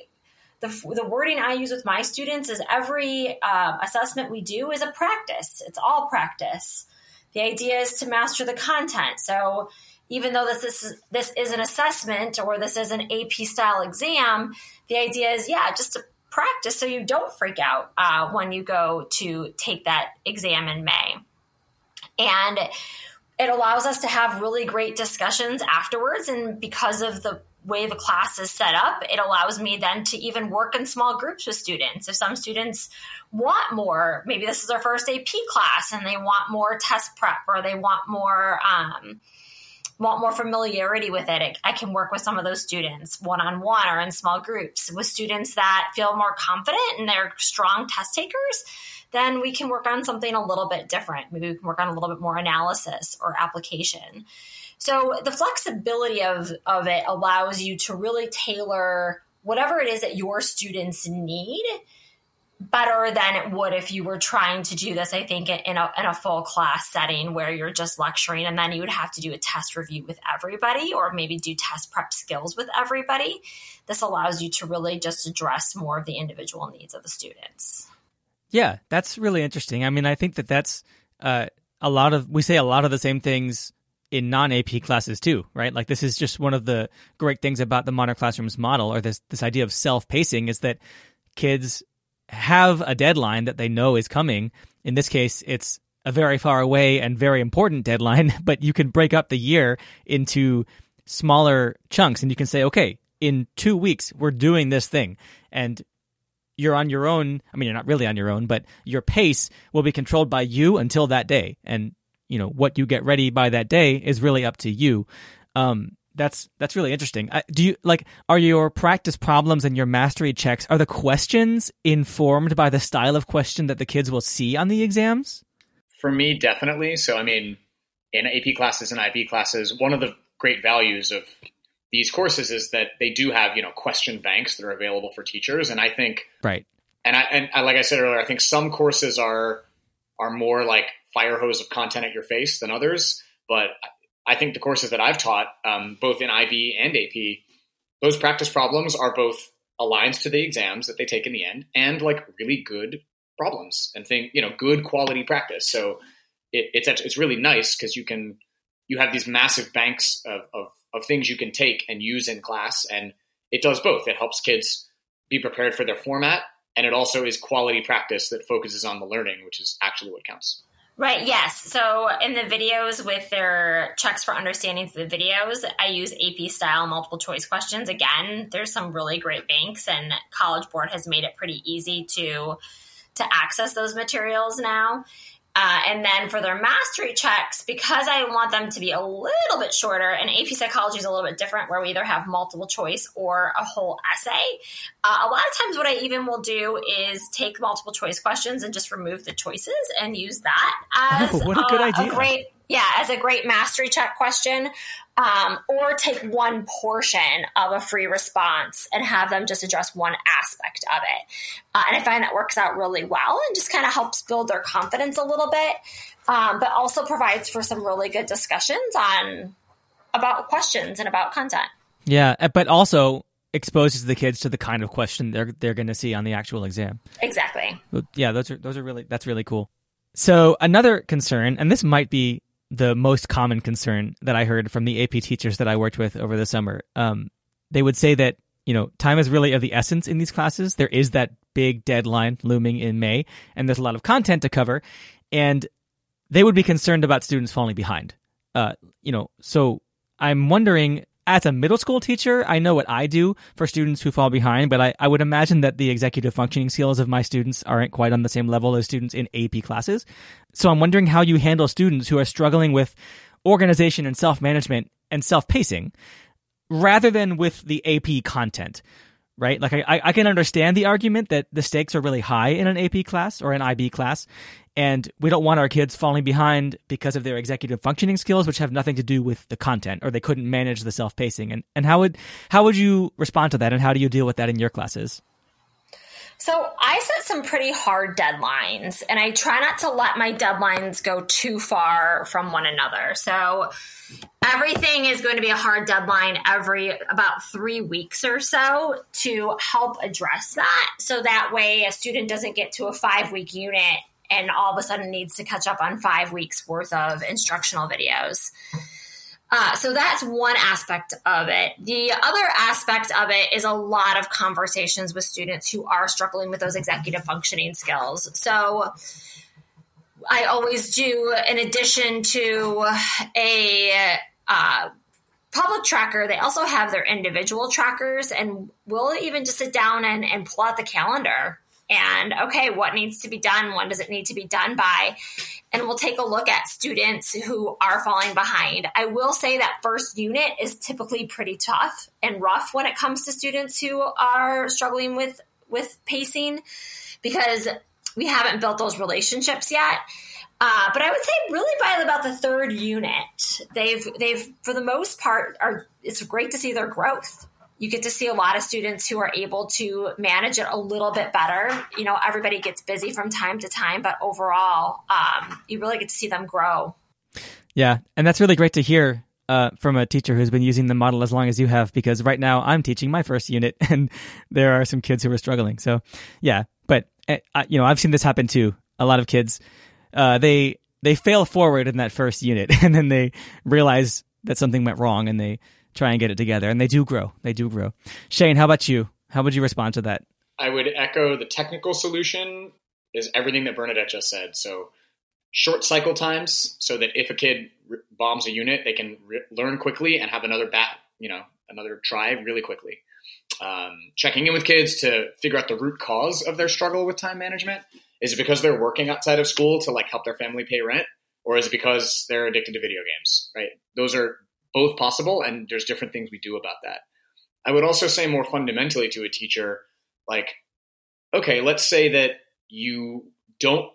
[0.60, 4.82] the, the wording I use with my students is every uh, assessment we do is
[4.82, 5.62] a practice.
[5.66, 6.86] It's all practice.
[7.32, 9.20] The idea is to master the content.
[9.20, 9.68] So
[10.08, 14.52] even though this, is this is an assessment or this is an AP style exam,
[14.88, 18.62] the idea is yeah, just to practice so you don't freak out uh, when you
[18.62, 21.16] go to take that exam in May.
[22.18, 22.58] And
[23.38, 26.28] it allows us to have really great discussions afterwards.
[26.28, 30.16] And because of the way the class is set up, it allows me then to
[30.16, 32.08] even work in small groups with students.
[32.08, 32.90] If some students
[33.32, 37.38] want more, maybe this is their first AP class and they want more test prep
[37.48, 38.60] or they want more.
[38.64, 39.20] Um,
[39.98, 43.60] want more familiarity with it, I can work with some of those students one on
[43.60, 44.90] one or in small groups.
[44.92, 48.64] With students that feel more confident and they're strong test takers,
[49.12, 51.32] then we can work on something a little bit different.
[51.32, 54.26] Maybe we can work on a little bit more analysis or application.
[54.78, 60.16] So the flexibility of, of it allows you to really tailor whatever it is that
[60.16, 61.64] your students need
[62.58, 65.92] better than it would if you were trying to do this, I think, in a,
[65.98, 69.20] in a full class setting where you're just lecturing and then you would have to
[69.20, 73.40] do a test review with everybody or maybe do test prep skills with everybody.
[73.86, 77.86] This allows you to really just address more of the individual needs of the students.
[78.50, 79.84] Yeah, that's really interesting.
[79.84, 80.82] I mean, I think that that's
[81.20, 81.46] uh,
[81.80, 83.72] a lot of, we say a lot of the same things
[84.10, 85.74] in non AP classes too, right?
[85.74, 86.88] Like this is just one of the
[87.18, 90.60] great things about the modern classrooms model or this, this idea of self pacing is
[90.60, 90.78] that
[91.34, 91.82] kids
[92.28, 94.50] have a deadline that they know is coming.
[94.84, 98.90] In this case, it's a very far away and very important deadline, but you can
[98.90, 100.64] break up the year into
[101.04, 105.16] smaller chunks and you can say, okay, in two weeks we're doing this thing,
[105.50, 105.82] and
[106.56, 107.42] you're on your own.
[107.52, 110.42] I mean, you're not really on your own, but your pace will be controlled by
[110.42, 111.94] you until that day, and
[112.28, 115.06] you know what you get ready by that day is really up to you.
[115.54, 117.30] Um, that's that's really interesting.
[117.50, 122.56] Do you like are your practice problems and your mastery checks are the questions informed
[122.56, 125.44] by the style of question that the kids will see on the exams?
[126.00, 126.96] For me, definitely.
[126.96, 127.56] So I mean,
[128.12, 131.24] in AP classes and IB classes, one of the great values of
[131.92, 135.22] these courses is that they do have you know question banks that are available for
[135.22, 136.66] teachers, and I think right.
[137.04, 139.62] And I and like I said earlier, I think some courses are
[140.18, 143.68] are more like fire hose of content at your face than others, but
[144.26, 147.44] I think the courses that I've taught, um, both in IB and AP,
[148.02, 151.66] those practice problems are both aligned to the exams that they take in the end
[151.74, 153.00] and like really good
[153.38, 155.68] problems and think, you know, good quality practice.
[155.68, 156.00] So
[156.52, 158.38] it, it's, it's really nice because you can,
[158.88, 162.40] you have these massive banks of, of, of things you can take and use in
[162.40, 162.86] class.
[162.90, 163.12] And
[163.52, 164.08] it does both.
[164.08, 164.86] It helps kids
[165.28, 166.42] be prepared for their format.
[166.76, 170.24] And it also is quality practice that focuses on the learning, which is actually what
[170.24, 170.62] counts.
[170.98, 171.62] Right, yes.
[171.62, 176.86] So in the videos with their checks for understanding the videos, I use AP style
[176.86, 177.90] multiple choice questions.
[177.90, 182.56] Again, there's some really great banks and College Board has made it pretty easy to
[183.16, 185.04] to access those materials now.
[185.58, 189.58] Uh, and then for their mastery checks, because I want them to be a little
[189.58, 192.66] bit shorter, and AP psychology is a little bit different, where we either have multiple
[192.66, 194.58] choice or a whole essay.
[195.02, 198.64] Uh, a lot of times, what I even will do is take multiple choice questions
[198.64, 202.12] and just remove the choices and use that as oh, what a, good idea.
[202.12, 204.68] a great yeah, as a great mastery check question,
[205.16, 210.14] um, or take one portion of a free response and have them just address one
[210.26, 211.62] aspect of it.
[211.74, 214.48] Uh, and I find that works out really well and just kind of helps build
[214.48, 215.76] their confidence a little bit,
[216.28, 219.54] um, but also provides for some really good discussions on
[220.12, 221.68] about questions and about content.
[222.04, 225.86] Yeah, uh, but also exposes the kids to the kind of question they're they're going
[225.86, 227.00] to see on the actual exam.
[227.22, 227.80] Exactly.
[228.14, 229.70] Yeah, those are those are really that's really cool.
[230.14, 234.84] So another concern, and this might be the most common concern that I heard from
[234.84, 236.82] the AP teachers that I worked with over the summer.
[236.94, 237.30] Um,
[237.70, 240.74] they would say that you know time is really of the essence in these classes.
[240.74, 244.48] There is that big deadline looming in May, and there's a lot of content to
[244.48, 244.82] cover,
[245.32, 245.66] and
[246.30, 248.14] they would be concerned about students falling behind.
[248.54, 249.82] Uh, you know, so
[250.18, 254.12] I'm wondering as a middle school teacher, I know what I do for students who
[254.12, 257.62] fall behind, but I, I would imagine that the executive functioning skills of my students
[257.64, 260.06] aren't quite on the same level as students in AP classes.
[260.54, 262.94] So I'm wondering how you handle students who are struggling with
[263.44, 265.92] organization and self management and self pacing
[266.70, 268.82] rather than with the AP content
[269.38, 269.60] right?
[269.60, 272.76] Like I, I can understand the argument that the stakes are really high in an
[272.76, 274.26] AP class or an IB class,
[274.76, 278.58] and we don't want our kids falling behind because of their executive functioning skills, which
[278.58, 281.52] have nothing to do with the content, or they couldn't manage the self pacing.
[281.52, 282.18] And and how would
[282.50, 284.70] how would you respond to that, and how do you deal with that in your
[284.70, 285.22] classes?
[286.38, 291.02] So I set some pretty hard deadlines, and I try not to let my deadlines
[291.02, 293.14] go too far from one another.
[293.14, 293.70] So
[294.44, 299.56] everything is going to be a hard deadline every about three weeks or so to
[299.60, 300.90] help address that.
[300.98, 303.98] So that way, a student doesn't get to a five week unit
[304.30, 307.88] and all of a sudden needs to catch up on five weeks worth of instructional
[307.88, 308.50] videos.
[309.50, 311.72] Uh, so that's one aspect of it.
[311.78, 316.50] The other aspect of it is a lot of conversations with students who are struggling
[316.50, 318.28] with those executive functioning skills.
[318.38, 318.92] So
[320.28, 322.86] I always do, in addition to
[323.36, 324.88] a uh,
[325.52, 330.24] public tracker, they also have their individual trackers, and we'll even just sit down and,
[330.24, 333.74] and pull out the calendar and okay, what needs to be done?
[333.74, 335.16] When does it need to be done by?
[335.72, 338.88] And we'll take a look at students who are falling behind.
[338.94, 343.24] I will say that first unit is typically pretty tough and rough when it comes
[343.24, 346.60] to students who are struggling with with pacing
[347.22, 347.68] because
[348.16, 349.98] we haven't built those relationships yet.
[350.60, 354.80] Uh, but I would say really by about the third unit, they've they've for the
[354.80, 357.46] most part are it's great to see their growth
[357.78, 360.78] you get to see a lot of students who are able to manage it a
[360.78, 361.70] little bit better.
[361.96, 366.08] You know, everybody gets busy from time to time, but overall, um, you really get
[366.08, 366.94] to see them grow.
[367.74, 370.94] Yeah, and that's really great to hear uh, from a teacher who's been using the
[370.94, 374.10] model as long as you have, because right now I'm teaching my first unit, and
[374.50, 375.78] there are some kids who are struggling.
[375.78, 376.00] So,
[376.40, 378.74] yeah, but uh, you know, I've seen this happen too.
[378.98, 379.60] A lot of kids,
[380.14, 383.32] uh, they they fail forward in that first unit, and then they
[383.64, 385.58] realize that something went wrong, and they
[385.96, 386.70] try and get it together.
[386.70, 387.32] And they do grow.
[387.42, 387.92] They do grow.
[388.28, 389.08] Shane, how about you?
[389.30, 390.22] How would you respond to that?
[390.58, 392.72] I would echo the technical solution
[393.12, 394.56] is everything that Bernadette just said.
[394.56, 394.90] So
[395.50, 397.70] short cycle times so that if a kid
[398.16, 399.16] bombs a unit, they can
[399.50, 402.98] learn quickly and have another bat, you know, another try really quickly.
[403.60, 407.16] Um, checking in with kids to figure out the root cause of their struggle with
[407.16, 407.82] time management.
[408.20, 411.06] Is it because they're working outside of school to like help their family pay rent,
[411.44, 413.50] or is it because they're addicted to video games?
[413.54, 413.70] Right?
[413.96, 414.36] Those are
[414.72, 417.00] both possible, and there's different things we do about that.
[417.66, 419.80] I would also say more fundamentally to a teacher,
[420.28, 420.50] like,
[421.34, 422.32] okay, let's say that
[422.68, 423.90] you don't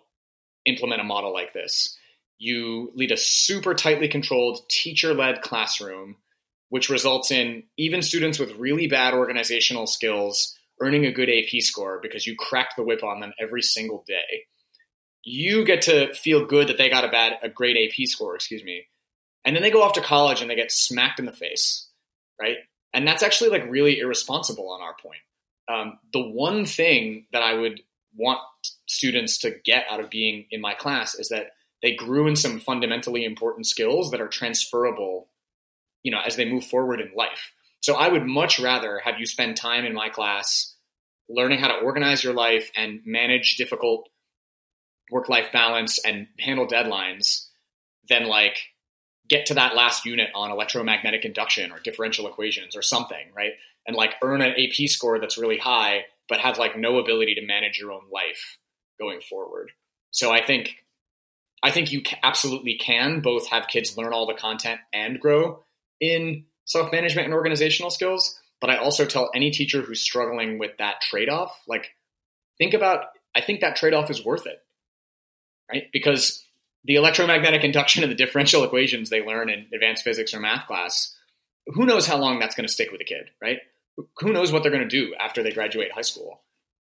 [0.66, 1.96] implement a model like this.
[2.38, 6.16] You lead a super tightly controlled teacher led classroom,
[6.68, 12.00] which results in even students with really bad organizational skills earning a good AP score
[12.02, 14.46] because you crack the whip on them every single day.
[15.24, 18.64] You get to feel good that they got a bad, a great AP score, excuse
[18.64, 18.86] me.
[19.44, 21.86] And then they go off to college and they get smacked in the face,
[22.40, 22.58] right?
[22.94, 25.20] And that's actually like really irresponsible on our point.
[25.68, 27.80] Um, the one thing that I would
[28.16, 28.40] want
[28.86, 31.52] students to get out of being in my class is that
[31.82, 35.28] they grew in some fundamentally important skills that are transferable,
[36.02, 37.52] you know, as they move forward in life.
[37.80, 40.74] So I would much rather have you spend time in my class
[41.28, 44.08] learning how to organize your life and manage difficult
[45.10, 47.46] work life balance and handle deadlines
[48.08, 48.58] than like
[49.32, 53.52] get to that last unit on electromagnetic induction or differential equations or something, right?
[53.86, 57.46] And like earn an AP score that's really high, but have like no ability to
[57.46, 58.58] manage your own life
[59.00, 59.72] going forward.
[60.10, 60.76] So I think
[61.62, 65.62] I think you absolutely can both have kids learn all the content and grow
[66.00, 68.38] in self management and organizational skills.
[68.60, 71.96] But I also tell any teacher who's struggling with that trade off, like,
[72.58, 74.62] think about, I think that trade off is worth it,
[75.70, 75.84] right?
[75.92, 76.44] Because
[76.84, 81.14] the electromagnetic induction and the differential equations they learn in advanced physics or math class,
[81.66, 83.58] who knows how long that's going to stick with a kid, right?
[84.18, 86.42] Who knows what they're going to do after they graduate high school?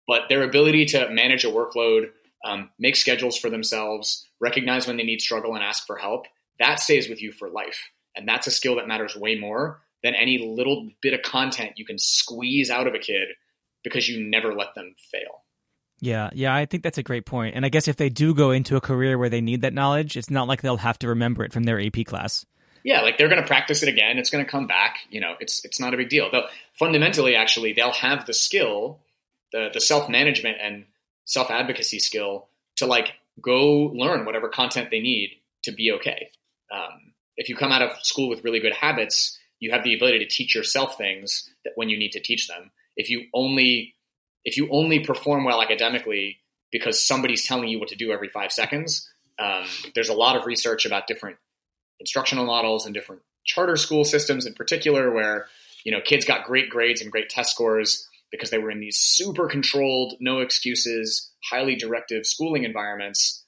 [0.07, 2.11] But their ability to manage a workload,
[2.45, 6.27] um, make schedules for themselves, recognize when they need struggle and ask for help,
[6.59, 7.91] that stays with you for life.
[8.15, 11.85] And that's a skill that matters way more than any little bit of content you
[11.85, 13.29] can squeeze out of a kid
[13.83, 15.43] because you never let them fail.
[16.01, 17.55] Yeah, yeah, I think that's a great point.
[17.55, 20.17] And I guess if they do go into a career where they need that knowledge,
[20.17, 22.45] it's not like they'll have to remember it from their AP class.
[22.85, 24.19] Yeah, like they're going to practice it again.
[24.19, 24.99] It's going to come back.
[25.11, 26.31] You know, it's it's not a big deal.
[26.31, 26.47] Though
[26.79, 29.01] fundamentally, actually, they'll have the skill,
[29.53, 30.85] the the self management and
[31.25, 35.31] self advocacy skill to like go learn whatever content they need
[35.65, 36.31] to be okay.
[36.73, 40.21] Um, if you come out of school with really good habits, you have the ability
[40.21, 42.71] to teach yourself things that when you need to teach them.
[42.97, 43.96] If you only
[44.47, 46.39] if you only perform well academically
[46.73, 50.47] because somebody's telling you what to do every five seconds, um, there's a lot of
[50.47, 51.37] research about different
[52.01, 55.47] instructional models and different charter school systems in particular where
[55.85, 58.99] you know kids got great grades and great test scores because they were in these
[58.99, 63.45] super controlled no excuses highly directive schooling environments.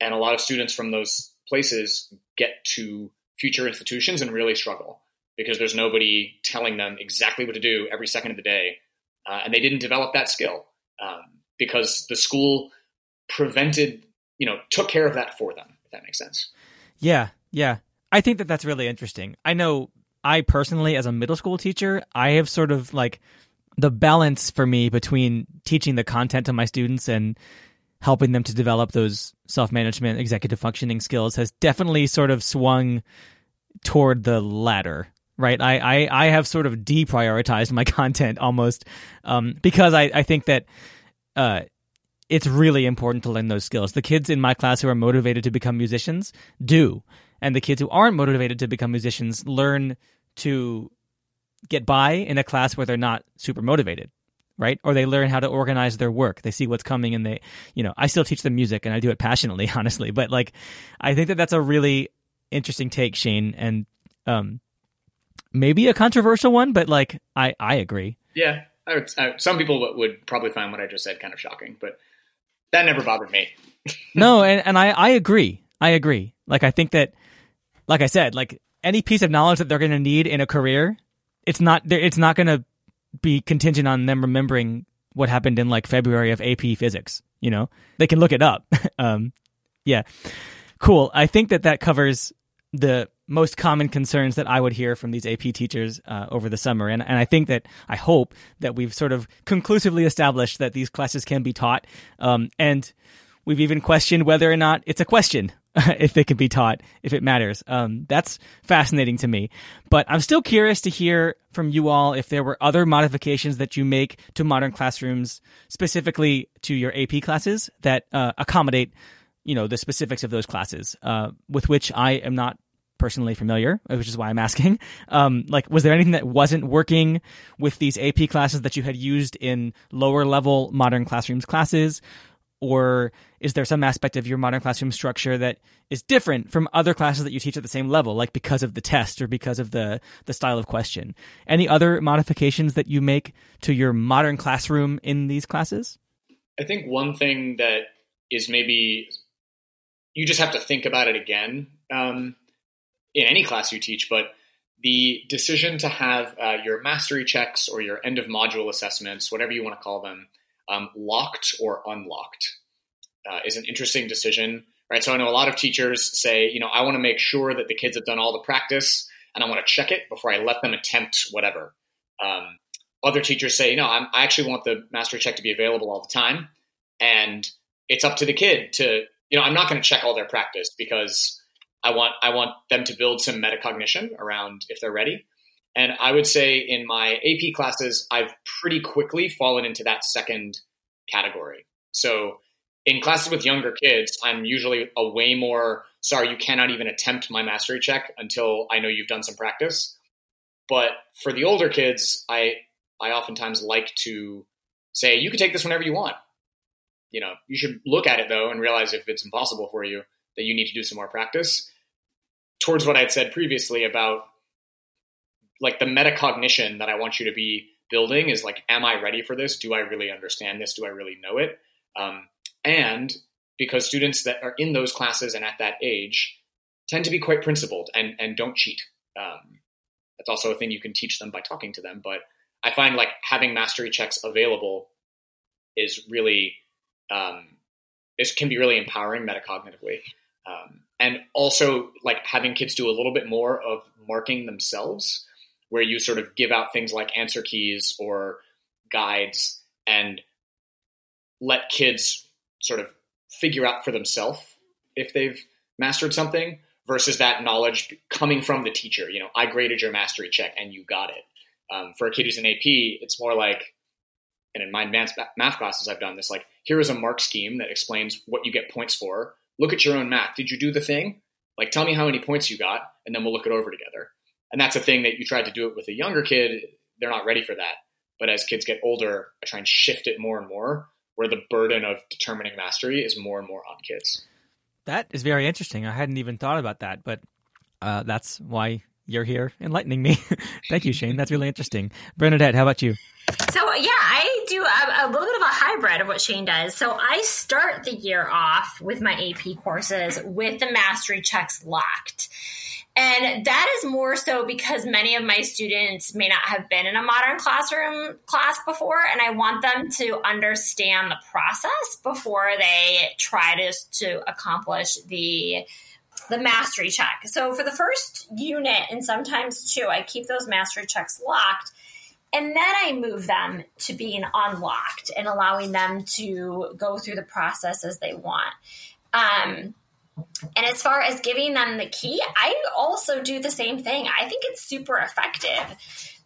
[0.00, 5.00] And a lot of students from those places get to future institutions and really struggle
[5.36, 8.78] because there's nobody telling them exactly what to do every second of the day
[9.28, 10.66] uh, and they didn't develop that skill
[11.02, 11.22] um,
[11.58, 12.70] because the school
[13.28, 14.04] prevented,
[14.38, 15.76] you know, took care of that for them.
[15.84, 16.50] If that makes sense.
[16.98, 17.78] Yeah, yeah.
[18.10, 19.36] I think that that's really interesting.
[19.44, 19.90] I know
[20.24, 23.20] I personally, as a middle school teacher, I have sort of like
[23.76, 27.38] the balance for me between teaching the content to my students and
[28.00, 33.02] helping them to develop those self management, executive functioning skills has definitely sort of swung
[33.84, 35.60] toward the latter right?
[35.60, 38.84] I, I, I have sort of deprioritized my content almost
[39.24, 40.66] um, because I, I think that
[41.36, 41.62] uh,
[42.28, 43.92] it's really important to learn those skills.
[43.92, 46.32] The kids in my class who are motivated to become musicians
[46.64, 47.02] do.
[47.40, 49.96] And the kids who aren't motivated to become musicians learn
[50.36, 50.90] to
[51.68, 54.10] get by in a class where they're not super motivated
[54.58, 57.40] right or they learn how to organize their work they see what's coming and they
[57.74, 60.52] you know i still teach them music and i do it passionately honestly but like
[61.00, 62.08] i think that that's a really
[62.50, 63.86] interesting take shane and
[64.26, 64.60] um
[65.52, 68.16] maybe a controversial one, but like I I agree.
[68.34, 71.40] Yeah, I would, I, some people would probably find what I just said kind of
[71.40, 71.98] shocking, but
[72.72, 73.48] that never bothered me.
[74.14, 75.62] no, and and I I agree.
[75.80, 76.34] I agree.
[76.46, 77.14] Like I think that,
[77.86, 80.46] like I said, like any piece of knowledge that they're going to need in a
[80.46, 80.96] career,
[81.46, 82.64] it's not it's not going to
[83.20, 87.22] be contingent on them remembering what happened in like February of AP Physics.
[87.40, 87.68] You know,
[87.98, 88.66] they can look it up.
[88.98, 89.32] um,
[89.84, 90.02] yeah,
[90.78, 91.10] cool.
[91.12, 92.32] I think that that covers
[92.72, 96.56] the most common concerns that I would hear from these AP teachers uh, over the
[96.56, 96.88] summer.
[96.88, 100.90] And, and I think that I hope that we've sort of conclusively established that these
[100.90, 101.86] classes can be taught.
[102.18, 102.92] Um, and
[103.44, 107.14] we've even questioned whether or not it's a question if it can be taught, if
[107.14, 107.64] it matters.
[107.66, 109.48] Um, that's fascinating to me.
[109.88, 113.76] But I'm still curious to hear from you all if there were other modifications that
[113.76, 118.92] you make to modern classrooms, specifically to your AP classes, that uh, accommodate
[119.44, 122.58] you know the specifics of those classes, uh, with which I am not
[123.02, 124.78] personally familiar, which is why I'm asking.
[125.08, 127.20] Um, like, was there anything that wasn't working
[127.58, 132.00] with these AP classes that you had used in lower level modern classrooms classes?
[132.60, 135.58] Or is there some aspect of your modern classroom structure that
[135.90, 138.74] is different from other classes that you teach at the same level, like because of
[138.74, 141.14] the test or because of the, the style of question?
[141.46, 145.98] Any other modifications that you make to your modern classroom in these classes?
[146.58, 147.80] I think one thing that
[148.30, 149.10] is maybe
[150.14, 152.36] you just have to think about it again um,
[153.14, 154.32] in any class you teach, but
[154.82, 159.52] the decision to have uh, your mastery checks or your end of module assessments, whatever
[159.52, 160.28] you want to call them,
[160.68, 162.56] um, locked or unlocked
[163.30, 165.04] uh, is an interesting decision, right?
[165.04, 167.54] So I know a lot of teachers say, you know, I want to make sure
[167.54, 170.32] that the kids have done all the practice and I want to check it before
[170.32, 171.74] I let them attempt whatever.
[172.22, 172.58] Um,
[173.04, 176.02] other teachers say, no, I'm, I actually want the mastery check to be available all
[176.02, 176.48] the time.
[177.00, 177.48] And
[177.88, 180.28] it's up to the kid to, you know, I'm not going to check all their
[180.28, 181.40] practice because
[181.84, 185.24] I want, I want them to build some metacognition around if they're ready.
[185.74, 190.60] And I would say in my AP classes, I've pretty quickly fallen into that second
[191.10, 191.66] category.
[191.92, 192.38] So
[192.84, 197.30] in classes with younger kids, I'm usually a way more sorry, you cannot even attempt
[197.30, 199.96] my mastery check until I know you've done some practice.
[200.68, 200.90] But
[201.22, 202.54] for the older kids, I
[203.00, 204.44] I oftentimes like to
[204.92, 206.14] say, you can take this whenever you want.
[207.10, 210.02] You know, you should look at it though and realize if it's impossible for you
[210.36, 211.70] that you need to do some more practice.
[212.64, 214.26] Towards what I had said previously about
[215.60, 219.22] like the metacognition that I want you to be building is like, am I ready
[219.22, 219.58] for this?
[219.58, 220.74] Do I really understand this?
[220.74, 221.58] Do I really know it?
[221.96, 222.28] Um,
[222.64, 223.14] and
[223.58, 226.38] because students that are in those classes and at that age
[226.88, 228.82] tend to be quite principled and, and don't cheat.
[229.16, 229.60] Um,
[230.18, 232.00] that's also a thing you can teach them by talking to them.
[232.02, 232.20] But
[232.64, 234.88] I find like having mastery checks available
[235.76, 236.54] is really,
[237.10, 237.46] um,
[238.36, 240.00] can be really empowering metacognitively.
[240.46, 245.26] Um, and also like having kids do a little bit more of marking themselves
[245.68, 248.38] where you sort of give out things like answer keys or
[248.90, 250.20] guides and
[251.40, 252.28] let kids
[252.60, 252.86] sort of
[253.28, 254.40] figure out for themselves
[254.94, 255.44] if they've
[255.76, 259.10] mastered something versus that knowledge coming from the teacher.
[259.10, 261.24] You know, I graded your mastery check and you got it.
[261.74, 263.74] Um, for a kid who's an AP, it's more like,
[264.54, 267.58] and in my advanced math classes, I've done this like, here is a mark scheme
[267.58, 269.34] that explains what you get points for.
[269.58, 270.34] Look at your own math.
[270.36, 271.20] Did you do the thing?
[271.58, 274.08] Like, tell me how many points you got, and then we'll look it over together.
[274.50, 276.62] And that's a thing that you tried to do it with a younger kid.
[276.98, 277.74] They're not ready for that.
[278.18, 281.42] But as kids get older i try and shift it more and more where the
[281.50, 284.24] burden of determining mastery is more and more on kids.
[284.86, 285.86] That is very interesting.
[285.86, 287.20] I hadn't even thought about that but
[287.80, 290.14] uh, that's why you're here enlightening me.
[290.70, 291.16] Thank you shane.
[291.16, 291.90] That's really interesting.
[292.16, 292.94] Bernadette how about you?
[293.50, 296.74] So yeah i do a, a, little bit of a hybrid of what shane does.
[296.74, 302.28] So i start the year off with my ap courses with the mastery checks locked.
[302.94, 306.94] And that is more so because many of my students may not have been in
[306.94, 313.14] a modern classroom class before, and I want them to understand the process before they
[313.16, 315.64] try to, to accomplish the
[316.28, 317.22] the mastery check.
[317.24, 321.70] So for the first unit and sometimes two, I keep those mastery checks locked.
[322.34, 327.22] And then I move them to being unlocked and allowing them to go through the
[327.22, 328.54] process as they want.
[329.12, 329.74] Um,
[330.56, 334.06] and as far as giving them the key, I also do the same thing.
[334.08, 335.76] I think it's super effective.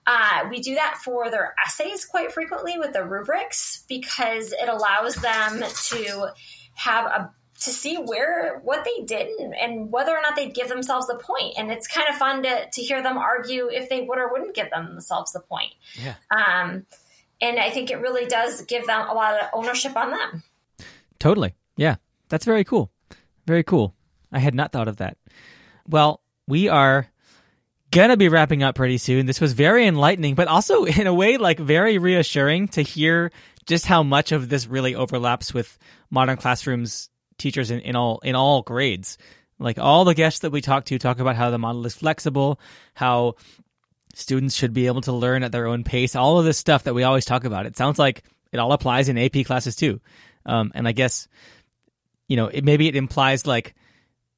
[0.07, 5.16] Uh, we do that for their essays quite frequently with the rubrics because it allows
[5.16, 6.28] them to
[6.74, 7.30] have a
[7.61, 11.54] to see where what they did and whether or not they'd give themselves the point.
[11.57, 14.54] And it's kind of fun to to hear them argue if they would or wouldn't
[14.54, 15.72] give themselves the point.
[15.94, 16.14] Yeah.
[16.30, 16.86] Um,
[17.40, 20.42] and I think it really does give them a lot of ownership on them.
[21.18, 21.54] Totally.
[21.76, 21.96] Yeah.
[22.28, 22.90] That's very cool.
[23.46, 23.94] Very cool.
[24.32, 25.16] I had not thought of that.
[25.88, 27.09] Well, we are
[27.90, 29.26] gonna be wrapping up pretty soon.
[29.26, 33.30] This was very enlightening, but also in a way like very reassuring to hear
[33.66, 35.78] just how much of this really overlaps with
[36.11, 37.09] modern classrooms
[37.39, 39.18] teachers in, in all in all grades.
[39.59, 42.61] Like all the guests that we talk to talk about how the model is flexible,
[42.95, 43.37] how
[44.14, 46.95] students should be able to learn at their own pace, all of this stuff that
[46.95, 47.64] we always talk about.
[47.64, 48.22] It sounds like
[48.53, 50.01] it all applies in AP classes too.
[50.45, 51.26] Um, and I guess
[52.28, 53.74] you know, it, maybe it implies like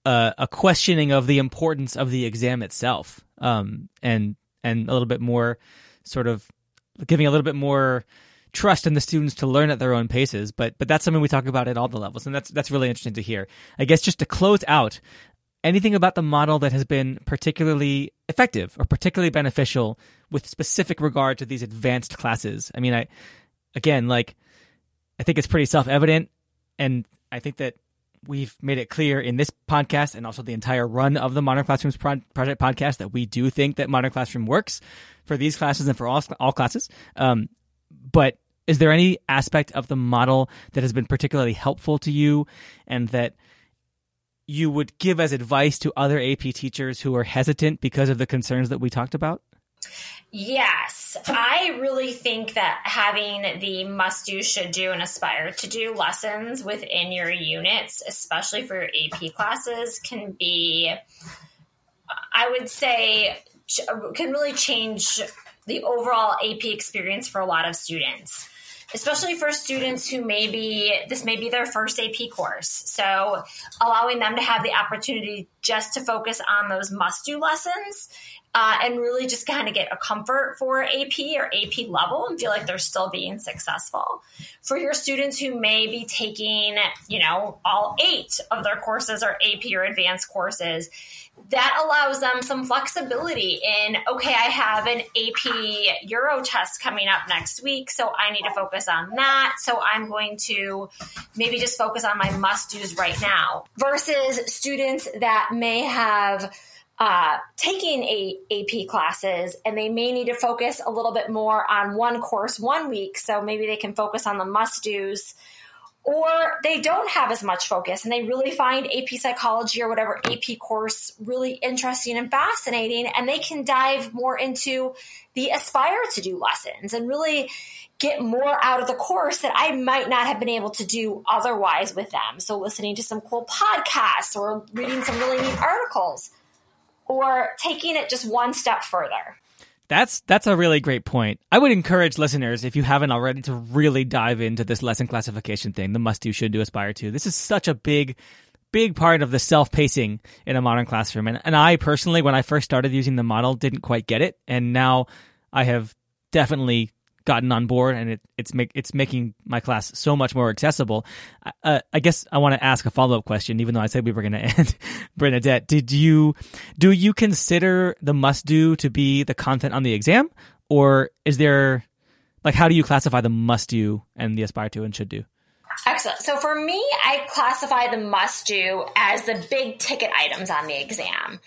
[0.04, 5.06] a, a, questioning of the importance of the exam itself, um, and and a little
[5.06, 5.58] bit more
[6.04, 6.46] sort of
[7.06, 8.04] giving a little bit more
[8.52, 10.52] trust in the students to learn at their own paces.
[10.52, 12.88] But but that's something we talk about at all the levels, and that's that's really
[12.88, 13.48] interesting to hear.
[13.78, 15.00] I guess just to close out,
[15.64, 19.98] anything about the model that has been particularly effective or particularly beneficial
[20.30, 22.70] with specific regard to these advanced classes.
[22.74, 23.08] I mean, I
[23.74, 24.36] again like
[25.18, 26.30] I think it's pretty self evident
[26.78, 27.74] and I think that
[28.26, 31.64] we've made it clear in this podcast and also the entire run of the Modern
[31.64, 34.80] Classrooms Pro- Project podcast that we do think that Modern Classroom works
[35.24, 36.88] for these classes and for all, all classes.
[37.16, 37.48] Um,
[38.12, 42.46] but is there any aspect of the model that has been particularly helpful to you
[42.86, 43.34] and that
[44.46, 48.26] you would give as advice to other AP teachers who are hesitant because of the
[48.26, 49.42] concerns that we talked about?
[50.30, 55.94] Yes, I really think that having the must do, should do, and aspire to do
[55.94, 60.94] lessons within your units, especially for your AP classes, can be,
[62.34, 63.38] I would say,
[64.14, 65.22] can really change
[65.68, 68.48] the overall AP experience for a lot of students
[68.94, 72.68] especially for students who maybe this may be their first AP course.
[72.86, 73.42] So
[73.80, 78.08] allowing them to have the opportunity just to focus on those must do lessons
[78.54, 82.40] uh, and really just kind of get a comfort for AP or AP level and
[82.40, 84.22] feel like they're still being successful.
[84.62, 86.76] For your students who may be taking,
[87.08, 90.88] you know, all eight of their courses or AP or advanced courses,
[91.50, 97.28] that allows them some flexibility in okay i have an ap euro test coming up
[97.28, 100.88] next week so i need to focus on that so i'm going to
[101.36, 106.52] maybe just focus on my must do's right now versus students that may have
[107.00, 111.68] uh, taking a AP classes and they may need to focus a little bit more
[111.70, 113.16] on one course one week.
[113.16, 115.34] So maybe they can focus on the must do's
[116.08, 120.18] or they don't have as much focus and they really find AP psychology or whatever
[120.24, 124.94] AP course really interesting and fascinating and they can dive more into
[125.34, 127.50] the aspire to do lessons and really
[127.98, 131.22] get more out of the course that I might not have been able to do
[131.28, 132.38] otherwise with them.
[132.40, 136.30] So listening to some cool podcasts or reading some really neat articles
[137.04, 139.36] or taking it just one step further.
[139.88, 141.40] That's that's a really great point.
[141.50, 145.72] I would encourage listeners, if you haven't already, to really dive into this lesson classification
[145.72, 147.10] thing, the must do, should do, aspire to.
[147.10, 148.16] This is such a big,
[148.70, 151.26] big part of the self pacing in a modern classroom.
[151.26, 154.38] And and I personally, when I first started using the model, didn't quite get it.
[154.46, 155.06] And now
[155.52, 155.94] I have
[156.32, 156.92] definitely
[157.28, 161.04] gotten on board and it, it's make it's making my class so much more accessible.
[161.62, 164.04] Uh, I guess I want to ask a follow up question, even though I said
[164.06, 164.74] we were going to end.
[165.16, 166.34] Bernadette, did you
[166.78, 170.30] do you consider the must do to be the content on the exam,
[170.70, 171.84] or is there
[172.42, 175.24] like how do you classify the must do and the aspire to and should do?
[175.86, 176.18] Excellent.
[176.18, 180.80] So for me, I classify the must do as the big ticket items on the
[180.80, 181.40] exam.